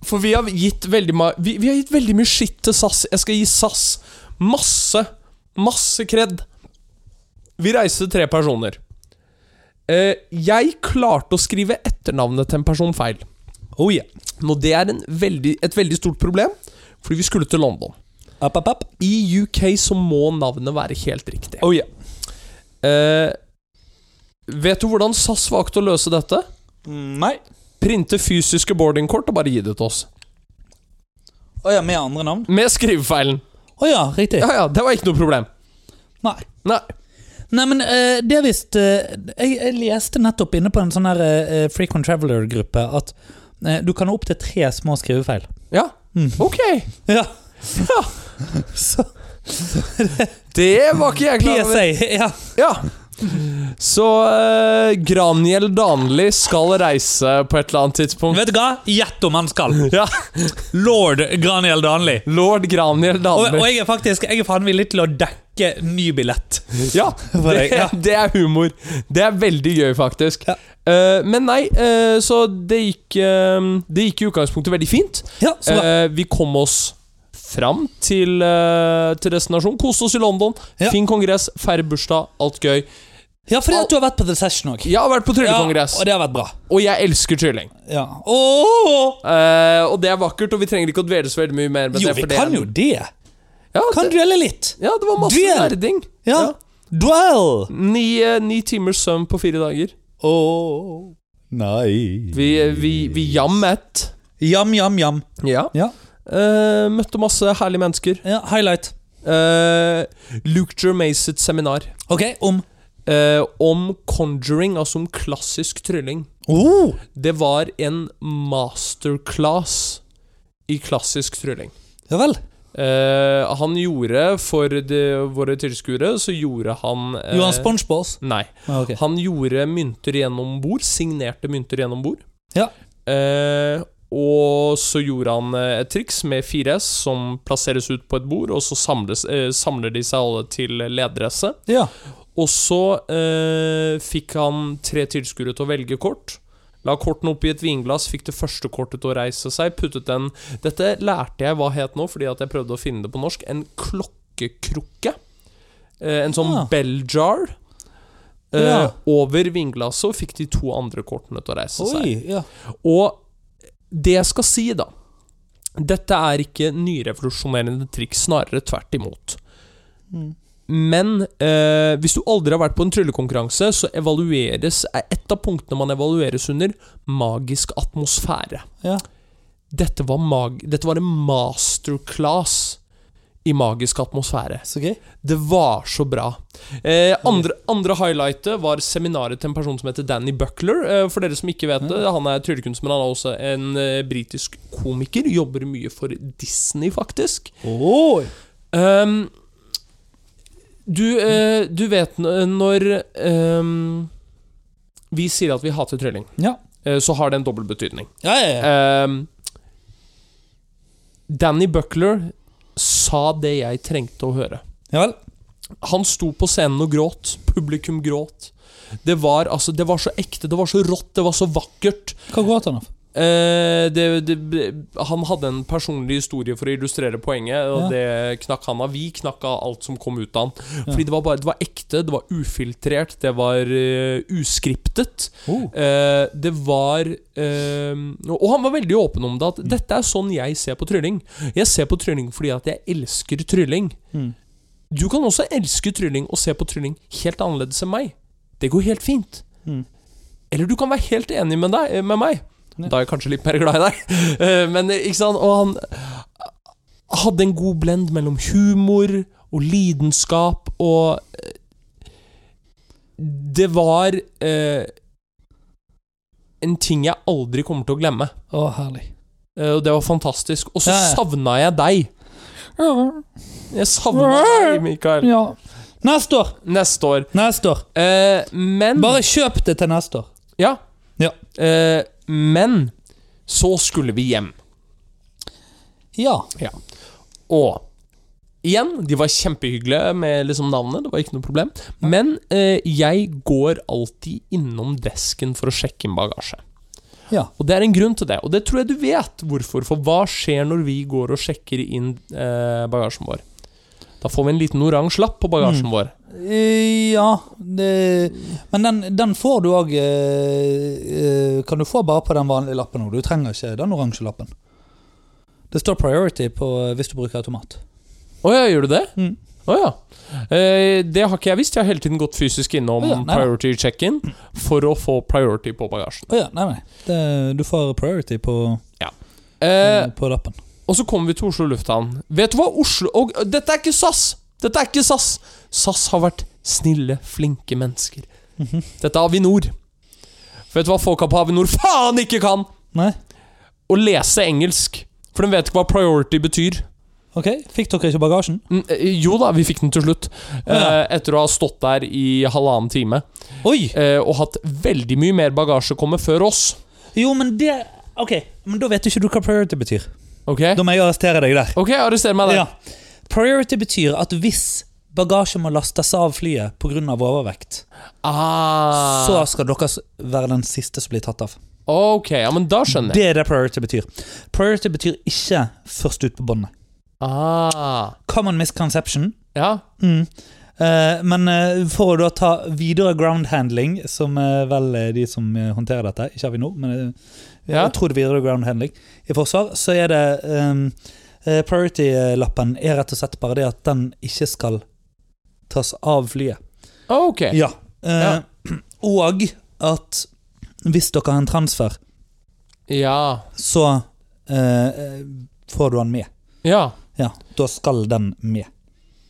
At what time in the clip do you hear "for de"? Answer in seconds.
124.38-125.02, 345.34-345.56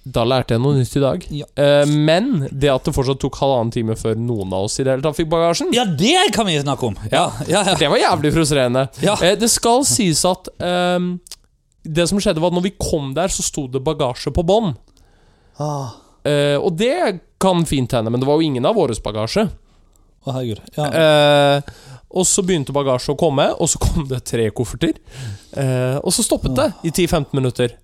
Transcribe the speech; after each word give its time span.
Da 0.09 0.23
lærte 0.25 0.55
jeg 0.55 0.61
noe 0.63 0.77
nytt 0.77 0.95
i 0.95 1.01
dag. 1.03 1.25
Ja. 1.29 1.45
Eh, 1.59 1.85
men 1.85 2.47
det 2.51 2.69
at 2.71 2.85
det 2.87 2.93
fortsatt 2.95 3.19
tok 3.21 3.35
halvannen 3.41 3.71
time 3.73 3.95
før 3.99 4.15
noen 4.17 4.53
av 4.55 4.65
oss 4.65 4.79
i 4.79 4.83
det 4.87 4.93
hele 4.95 5.03
tatt 5.05 5.17
fikk 5.19 5.29
bagasjen, 5.29 5.69
Ja, 5.75 5.83
det 5.85 6.31
kan 6.33 6.47
vi 6.49 6.55
snakke 6.61 6.87
om! 6.87 6.95
Ja, 7.11 7.27
det 7.45 7.89
var 7.89 7.97
jævlig 8.01 8.31
frustrerende. 8.33 8.87
Ja. 9.05 9.17
Eh, 9.21 9.35
det 9.37 9.49
skal 9.53 9.83
sies 9.85 10.23
at 10.25 10.49
ehm, 10.59 11.19
det 11.83 12.05
som 12.09 12.19
skjedde, 12.19 12.41
var 12.43 12.51
at 12.51 12.57
når 12.59 12.67
vi 12.67 12.75
kom 12.77 13.13
der, 13.17 13.31
så 13.31 13.45
sto 13.45 13.67
det 13.71 13.83
bagasje 13.85 14.33
på 14.35 14.43
bånn. 14.47 14.73
Ah, 15.59 15.95
Eh, 16.27 16.57
og 16.59 16.75
det 16.79 17.19
kan 17.39 17.63
fint 17.67 17.93
hende, 17.95 18.11
men 18.11 18.21
det 18.21 18.27
var 18.27 18.39
jo 18.39 18.47
ingen 18.47 18.67
av 18.67 18.77
våres 18.77 18.99
bagasje. 19.03 19.45
Å, 20.25 20.33
herregud. 20.35 20.61
Ja. 20.75 20.87
Eh, 20.91 21.69
og 22.09 22.25
så 22.27 22.43
begynte 22.43 22.75
bagasje 22.75 23.13
å 23.13 23.19
komme, 23.19 23.47
og 23.55 23.69
så 23.71 23.79
kom 23.81 24.07
det 24.09 24.23
tre 24.27 24.49
kofferter. 24.55 24.97
Eh, 25.55 25.97
og 26.01 26.11
så 26.15 26.25
stoppet 26.25 26.57
det 26.57 26.71
i 26.83 26.91
10-15 26.91 27.31
minutter. 27.37 27.77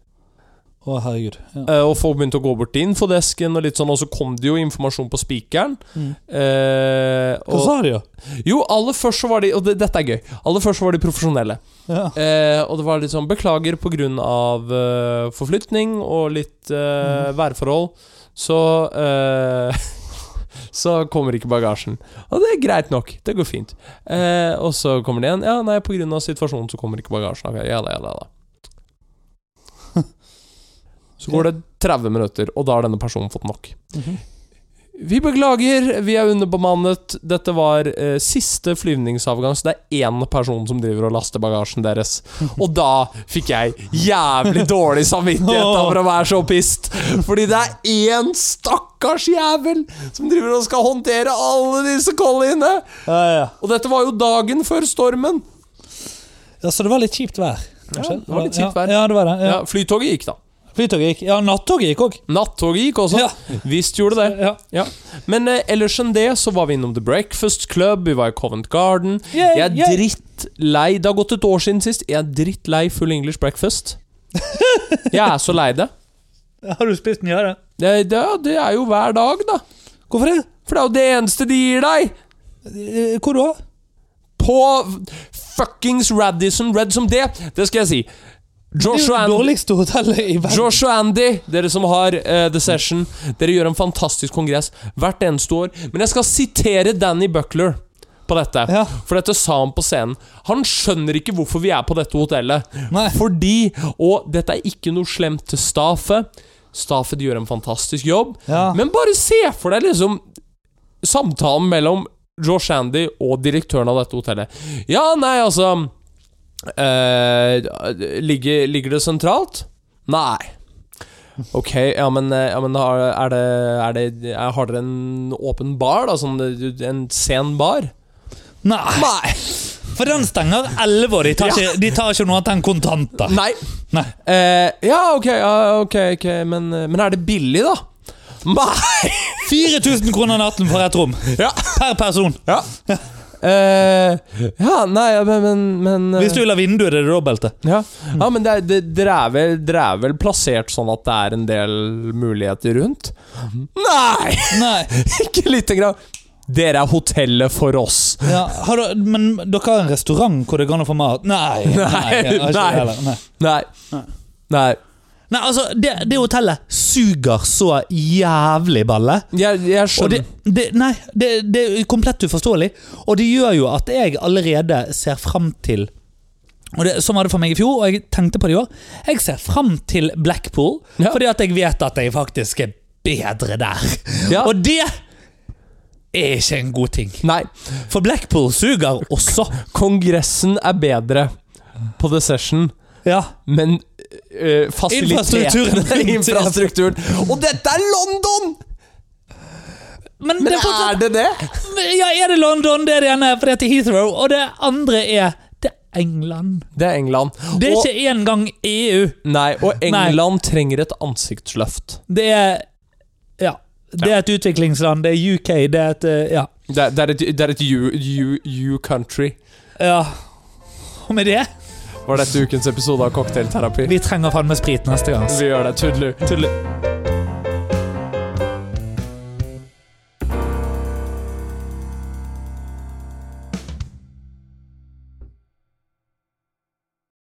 Å, 0.86 1.00
herregud. 1.02 1.38
Ja. 1.56 1.62
Eh, 1.64 1.84
og 1.88 1.96
folk 1.98 2.20
begynte 2.20 2.38
å 2.38 2.44
gå 2.44 2.52
bort 2.60 2.72
til 2.76 2.86
infodesken, 2.86 3.58
og 3.58 3.66
litt 3.66 3.80
sånn, 3.80 3.90
og 3.90 3.98
så 3.98 4.06
kom 4.12 4.36
det 4.38 4.52
jo 4.52 4.58
informasjon 4.62 5.08
på 5.10 5.18
spikeren. 5.18 5.74
Mm. 5.98 6.12
Eh, 6.30 7.32
Hva 7.42 7.62
sa 7.64 7.80
de, 7.82 7.96
da? 7.96 8.04
jo, 8.46 8.60
aller 8.70 8.94
først 8.98 9.24
så 9.26 9.30
var 9.32 9.42
de 9.42 9.52
Og 9.58 9.64
det, 9.66 9.76
dette 9.82 10.02
er 10.02 10.12
gøy. 10.14 10.20
Aller 10.46 10.62
først 10.64 10.82
så 10.82 10.86
var 10.88 10.94
de 10.96 11.02
profesjonelle. 11.02 11.58
Ja. 11.90 12.06
Eh, 12.14 12.62
og 12.66 12.78
det 12.80 12.86
var 12.86 13.02
litt 13.02 13.14
sånn 13.14 13.28
Beklager 13.30 13.78
pga. 13.82 14.10
Uh, 14.16 15.32
forflytning 15.34 15.98
og 16.02 16.34
litt 16.38 16.72
uh, 16.74 17.32
Mm. 17.32 17.36
værforhold. 17.38 17.92
Så 18.36 18.58
uh, 18.92 19.86
Så 20.76 21.06
kommer 21.12 21.36
ikke 21.36 21.50
bagasjen. 21.52 21.98
Og 22.30 22.42
det 22.44 22.52
er 22.54 22.62
greit 22.64 22.92
nok. 22.94 23.14
Det 23.26 23.36
går 23.38 23.48
fint. 23.48 23.76
Eh, 24.06 24.54
og 24.60 24.74
så 24.76 24.98
kommer 25.06 25.24
det 25.24 25.30
igjen. 25.32 25.46
Ja, 25.48 25.60
nei, 25.66 25.80
pga. 25.84 26.20
situasjonen 26.24 26.70
så 26.72 26.80
kommer 26.80 27.00
ikke 27.00 27.14
bagasjen. 27.16 27.50
Okay, 27.52 27.68
ja 27.70 27.82
da, 27.84 27.96
ja 27.96 28.02
da. 28.04 28.12
ja 28.12 28.24
da. 28.24 28.30
Så 31.26 31.34
går 31.34 31.50
det 31.52 31.58
30 31.86 32.14
minutter, 32.14 32.54
og 32.56 32.66
da 32.70 32.78
har 32.80 32.88
denne 32.88 33.02
personen 33.02 33.34
fått 33.34 33.50
nok. 33.50 33.74
Mhm. 33.98 34.16
Vi 34.96 35.18
beklager, 35.20 35.90
vi 36.08 36.14
er 36.16 36.30
underbemannet. 36.32 37.18
Dette 37.20 37.52
var 37.52 37.84
eh, 38.00 38.14
siste 38.24 38.78
flyvningsavgang, 38.80 39.52
så 39.60 39.68
det 39.68 39.74
er 40.00 40.06
én 40.08 40.22
person 40.32 40.62
som 40.70 40.80
driver 40.80 41.10
og 41.10 41.12
laster 41.18 41.42
bagasjen 41.44 41.84
deres. 41.84 42.22
Og 42.64 42.72
da 42.72 43.04
fikk 43.28 43.52
jeg 43.52 43.74
jævlig 44.06 44.64
dårlig 44.72 45.04
samvittighet 45.10 45.68
over 45.68 46.00
å 46.00 46.06
være 46.08 46.30
så 46.32 46.40
pissed. 46.48 46.88
Fordi 47.28 47.44
det 47.52 47.60
er 47.60 47.76
én 47.92 48.32
stakkars 48.40 49.28
jævel 49.34 49.84
som 50.16 50.32
driver 50.32 50.56
og 50.62 50.64
skal 50.64 50.88
håndtere 50.88 51.36
alle 51.44 51.84
disse 51.90 52.16
colliene. 52.16 52.72
Ja, 53.04 53.20
ja. 53.36 53.46
Og 53.60 53.76
dette 53.76 53.92
var 53.92 54.08
jo 54.08 54.16
dagen 54.16 54.64
før 54.64 54.88
stormen. 54.88 55.44
ja, 56.64 56.72
så 56.72 56.88
det 56.88 56.96
var 56.96 57.04
litt 57.04 57.20
kjipt 57.20 57.44
vær? 57.44 57.60
Ja, 58.00 58.02
det 58.16 58.32
var 58.32 58.48
litt 58.48 58.56
kjipt 58.56 58.80
vær. 58.80 58.96
Ja, 58.96 59.04
det 59.12 59.20
var 59.20 59.28
det. 59.36 59.54
Flytoget 59.76 60.16
gikk, 60.16 60.30
da. 60.32 60.40
Flytoget 60.76 61.08
gikk. 61.14 61.22
Ja, 61.30 61.38
nattoget 61.44 61.94
gikk 61.94 62.02
òg. 62.04 62.16
Nattoget 62.36 62.90
gikk 62.90 63.00
også. 63.06 63.20
Ja. 63.22 63.60
Visst 63.64 63.96
gjorde 64.00 64.18
det. 64.20 64.30
Ja. 64.44 64.54
Ja. 64.76 64.86
Men 65.32 65.48
eh, 65.48 65.62
ellers 65.72 65.96
enn 66.04 66.12
det 66.16 66.28
så 66.42 66.52
var 66.56 66.68
vi 66.68 66.76
innom 66.76 66.94
The 66.96 67.04
Breakfast 67.04 67.70
Club, 67.72 68.08
vi 68.10 68.16
var 68.20 68.34
i 68.34 68.36
Covent 68.36 68.68
Garden. 68.74 69.22
Yeah, 69.32 69.56
Jeg 69.56 69.66
er 69.70 69.78
yeah. 69.80 69.94
drittlei 69.96 70.90
Det 71.00 71.08
har 71.08 71.16
gått 71.16 71.32
et 71.38 71.48
år 71.48 71.64
siden 71.64 71.80
sist. 71.86 72.04
Jeg 72.12 72.20
er 72.20 72.34
drittlei 72.42 72.90
full 72.92 73.16
English 73.16 73.40
breakfast. 73.40 73.96
Jeg 75.16 75.24
er 75.24 75.38
så 75.40 75.56
lei 75.56 75.72
det. 75.78 75.88
Har 76.66 76.90
du 76.90 76.96
spist 76.98 77.24
mye 77.24 77.38
av 77.38 77.48
det? 77.48 77.56
Det, 77.80 77.94
det. 78.12 78.26
det 78.50 78.58
er 78.60 78.76
jo 78.76 78.84
hver 78.90 79.16
dag, 79.16 79.42
da. 79.48 79.60
Hvorfor 80.12 80.32
det? 80.32 80.44
For 80.68 80.76
det 80.76 80.82
er 80.82 80.88
jo 80.88 80.94
det 80.96 81.06
eneste 81.20 81.48
de 81.48 81.62
gir 81.62 81.86
deg. 81.86 82.12
Eh, 82.66 83.16
Hvor 83.22 83.38
da? 83.38 83.48
På 84.42 84.58
fuckings 85.56 86.12
Radisson 86.12 86.74
Red 86.76 86.92
som 86.92 87.08
det. 87.10 87.24
Det 87.56 87.68
skal 87.70 87.84
jeg 87.84 87.88
si. 87.88 88.00
Det 88.76 88.84
er 88.84 88.90
Josh 88.90 89.08
jo 89.08 89.14
og 89.14 89.16
det 89.16 89.24
Andy, 89.24 89.36
dårligste 89.38 89.76
hotellet 89.80 90.20
i 90.20 90.36
verden. 90.36 90.58
Josh 90.60 90.84
Andy, 90.92 91.28
dere 91.48 91.70
som 91.72 91.86
har 91.88 92.18
uh, 92.20 92.48
The 92.52 92.60
Session, 92.60 93.06
dere 93.40 93.56
gjør 93.56 93.70
en 93.72 93.78
fantastisk 93.78 94.36
kongress 94.36 94.72
hvert 95.00 95.24
eneste 95.24 95.56
år. 95.56 95.72
Men 95.94 96.04
jeg 96.04 96.12
skal 96.12 96.28
sitere 96.28 96.96
Danny 97.00 97.30
Buckler 97.32 97.78
på 98.28 98.36
dette. 98.40 98.66
Ja. 98.74 98.84
For 99.08 99.20
dette 99.20 99.36
sa 99.38 99.60
han 99.62 99.72
på 99.76 99.84
scenen. 99.86 100.18
Han 100.50 100.66
skjønner 100.68 101.16
ikke 101.20 101.36
hvorfor 101.38 101.64
vi 101.64 101.72
er 101.72 101.86
på 101.88 101.96
dette 101.98 102.18
hotellet. 102.18 102.68
Nei. 102.92 103.08
Fordi 103.16 103.72
Og 104.02 104.28
dette 104.34 104.58
er 104.58 104.66
ikke 104.68 104.94
noe 104.96 105.08
slemt 105.08 105.46
til 105.52 105.62
staffet. 105.62 106.44
Staffet 106.76 107.22
gjør 107.22 107.40
en 107.40 107.48
fantastisk 107.48 108.08
jobb. 108.10 108.36
Ja. 108.50 108.72
Men 108.76 108.92
bare 108.92 109.16
se 109.16 109.40
for 109.56 109.72
deg 109.72 109.86
liksom 109.86 110.20
samtalen 111.06 111.70
mellom 111.70 112.08
Josh 112.44 112.74
Andy 112.74 113.06
og 113.24 113.40
direktøren 113.46 113.88
av 113.88 114.02
dette 114.02 114.18
hotellet. 114.18 114.58
Ja, 114.92 115.14
nei, 115.16 115.38
altså 115.40 115.70
eh, 116.74 117.66
ligger, 118.22 118.68
ligger 118.68 118.96
det 118.96 119.02
sentralt? 119.06 119.66
Nei. 120.12 120.38
Ok, 121.52 121.74
ja, 121.76 122.10
men, 122.10 122.32
eh, 122.32 122.50
ja, 122.54 122.60
men 122.64 122.78
har, 122.80 123.02
er 123.12 123.30
det, 123.34 123.44
er 123.84 123.96
det 123.98 124.36
Har 124.56 124.70
dere 124.70 124.80
en 124.80 125.34
åpen 125.36 125.74
bar, 125.82 126.08
da? 126.08 126.16
Sånn 126.20 126.40
eh, 126.40 126.70
en 126.88 127.06
sen 127.12 127.56
bar? 127.60 127.90
Nei. 128.66 128.80
Nei! 129.02 129.34
For 129.96 130.10
den 130.10 130.26
stenger 130.28 130.68
11, 130.82 131.14
og 131.16 131.24
de 131.28 131.34
tar, 131.40 131.52
Ja. 131.60 131.74
de 131.80 131.92
tar 131.96 132.12
ikke 132.12 132.26
noe 132.28 132.40
annet 132.40 132.54
enn 132.56 132.64
kontanter. 132.66 133.32
Nei. 133.32 133.52
Nei. 133.96 134.04
Uh, 134.28 134.70
ja, 134.84 135.02
ok, 135.16 135.28
ja, 135.30 135.52
ok, 135.86 135.96
ok 136.18 136.26
men, 136.50 136.72
men 136.74 137.00
er 137.00 137.14
det 137.14 137.22
billig, 137.28 137.62
da? 137.64 137.76
Nei! 138.46 139.12
4000 139.50 140.12
kroner 140.14 140.42
natten 140.42 140.68
for 140.70 140.84
ett 140.84 140.98
rom. 140.98 141.14
Ja. 141.40 141.52
Per 141.78 141.96
person. 142.00 142.36
Ja. 142.50 142.60
Eh, 143.46 144.42
ja, 144.58 144.78
nei, 144.90 145.10
men, 145.28 145.44
men, 145.44 145.64
men 145.86 146.06
eh, 146.16 146.24
Hvis 146.24 146.34
du 146.34 146.40
vil 146.42 146.50
ha 146.50 146.56
vinduer, 146.58 146.90
er 146.96 147.04
det 147.06 147.12
dobbelte. 147.12 147.52
ja. 147.68 147.84
ja, 148.16 148.30
men 148.34 148.46
det 148.46 148.56
det, 148.66 148.80
dere, 148.98 149.18
er 149.28 149.34
vel, 149.36 149.56
dere 149.68 149.84
er 149.94 150.00
vel 150.02 150.16
plassert 150.18 150.72
sånn 150.74 150.90
at 150.94 151.04
det 151.06 151.18
er 151.28 151.36
en 151.38 151.46
del 151.50 151.76
muligheter 152.18 152.80
rundt? 152.80 153.12
Nei! 153.78 154.34
Nei. 154.62 154.80
Ikke 155.28 155.46
lite 155.52 155.78
grann. 155.78 156.00
Dere 156.46 156.84
er 156.84 156.90
hotellet 156.90 157.50
for 157.54 157.74
oss. 157.80 158.00
Ja, 158.22 158.44
har 158.68 158.78
du, 158.82 159.06
men 159.10 159.32
dere 159.50 159.64
har 159.66 159.80
en 159.86 159.90
restaurant 159.94 160.44
hvor 160.46 160.62
det 160.62 160.68
går 160.70 160.78
an 160.78 160.84
å 160.86 160.90
få 160.90 160.98
mat? 160.98 161.24
Nei. 161.26 161.66
nei, 161.74 162.20
Nei. 162.54 162.74
nei. 163.06 163.16
Nei. 163.46 164.04
Nei. 164.54 164.68
Nei. 165.34 165.42
Altså, 165.42 165.64
det, 165.74 165.94
det 166.06 166.18
hotellet 166.22 166.62
suger 166.70 167.46
så 167.50 167.82
jævlig 167.90 168.84
balle. 168.88 169.20
Jeg, 169.34 169.62
jeg 169.72 169.90
skjønner. 169.90 170.22
det, 170.46 170.54
det, 170.60 170.66
nei, 170.78 170.92
det, 171.18 171.30
det 171.54 171.64
er 171.80 171.88
komplett 171.90 172.24
uforståelig. 172.28 172.70
Og 173.08 173.18
det 173.18 173.26
gjør 173.32 173.56
jo 173.58 173.70
at 173.74 173.90
jeg 173.90 174.18
allerede 174.22 174.84
ser 174.94 175.18
fram 175.22 175.54
til 175.66 175.88
og 176.76 176.82
det, 176.84 176.98
Sånn 177.06 177.16
var 177.16 177.24
det 177.28 177.32
for 177.32 177.40
meg 177.40 177.54
i 177.54 177.56
fjor, 177.56 177.78
og 177.86 177.94
jeg 177.94 178.02
tenkte 178.12 178.40
på 178.42 178.50
det 178.50 178.56
i 178.56 178.58
år. 178.60 178.66
Jeg 179.08 179.22
ser 179.24 179.38
fram 179.40 179.78
til 179.88 180.10
Blackpool, 180.20 180.82
Ja. 181.00 181.12
fordi 181.14 181.28
at 181.30 181.40
jeg 181.40 181.54
vet 181.56 181.84
at 181.88 182.00
jeg 182.02 182.12
faktisk 182.12 182.60
er 182.66 182.74
bedre 183.06 183.56
der. 183.62 183.84
Ja. 184.34 184.42
Og 184.50 184.60
det 184.66 184.82
er 186.16 186.36
ikke 186.36 186.58
en 186.60 186.74
god 186.76 186.92
ting. 186.98 187.14
Nei. 187.28 187.42
For 187.94 188.04
Blackpool 188.04 188.50
suger 188.56 189.02
også. 189.14 189.46
Kongressen 189.78 190.58
er 190.64 190.76
bedre 190.82 191.30
på 192.02 192.12
The 192.12 192.20
Session, 192.24 192.70
Ja. 193.06 193.22
men 193.46 193.78
fasilitetene 194.76 195.44
Infrastrukturen. 195.46 196.10
Infrastrukturen. 196.18 196.96
Og 197.30 197.40
dette 197.44 197.74
er 197.76 197.84
London! 197.96 198.56
Men, 200.26 200.38
Men 200.40 200.46
det 200.48 200.54
er 200.56 200.62
fortsatt 200.64 200.94
er 200.96 201.00
det 201.02 201.10
det? 201.14 201.50
Ja, 202.00 202.08
er 202.24 202.32
det 202.32 202.38
London? 202.40 202.86
Det 202.88 202.94
er 202.96 203.04
det 203.04 203.10
ene, 203.14 203.34
for 203.40 203.50
det 203.50 203.56
heter 203.58 203.72
Heathrow. 203.74 204.14
Og 204.24 204.30
det 204.32 204.40
andre 204.64 205.02
er 205.12 205.36
det 205.62 205.72
er 205.74 206.00
England. 206.02 206.64
Det 206.80 206.88
er 206.88 206.96
England. 207.02 207.36
Det 207.62 207.70
er 207.70 207.76
og, 207.78 207.86
ikke 207.90 208.10
engang 208.14 208.46
EU. 208.66 209.04
Nei, 209.28 209.50
og 209.64 209.84
England 209.84 210.40
trenger 210.48 210.82
et 210.86 210.96
ansiktsløft. 211.04 212.00
Det 212.08 212.30
er 212.32 212.58
Ja. 213.44 213.52
Det 213.96 214.10
er 214.12 214.18
et 214.24 214.30
utviklingsland. 214.34 215.04
Det 215.06 215.12
er 215.14 215.36
UK. 215.36 215.52
Det 215.72 215.80
er 215.84 215.90
et 215.98 216.04
eh, 216.10 216.32
Ja. 216.34 216.46
Det, 216.68 216.78
er- 216.78 216.90
det 216.90 217.00
er 217.04 217.12
et, 217.14 217.20
det 217.38 217.42
er 217.46 217.52
et 217.54 217.62
you, 217.62 217.92
you, 217.94 218.38
you 218.46 218.80
country. 218.84 219.30
ja. 219.80 220.00
Og 221.08 221.14
med 221.16 221.26
det 221.26 221.44
Var 222.08 222.18
dette 222.18 222.40
ukens 222.40 222.68
episode 222.68 223.04
av 223.04 223.10
Cocktailterapi? 223.10 223.88
Vi 223.90 224.00
trenger 224.00 224.34
faen 224.34 224.46
meg 224.50 224.60
sprit 224.60 224.86
neste 224.86 225.16
gang. 225.16 225.26
Vi 225.40 225.50
gjør 225.50 225.70
det. 225.72 225.74
Tudelu. 225.82 226.14
Tudelu. 226.22 227.05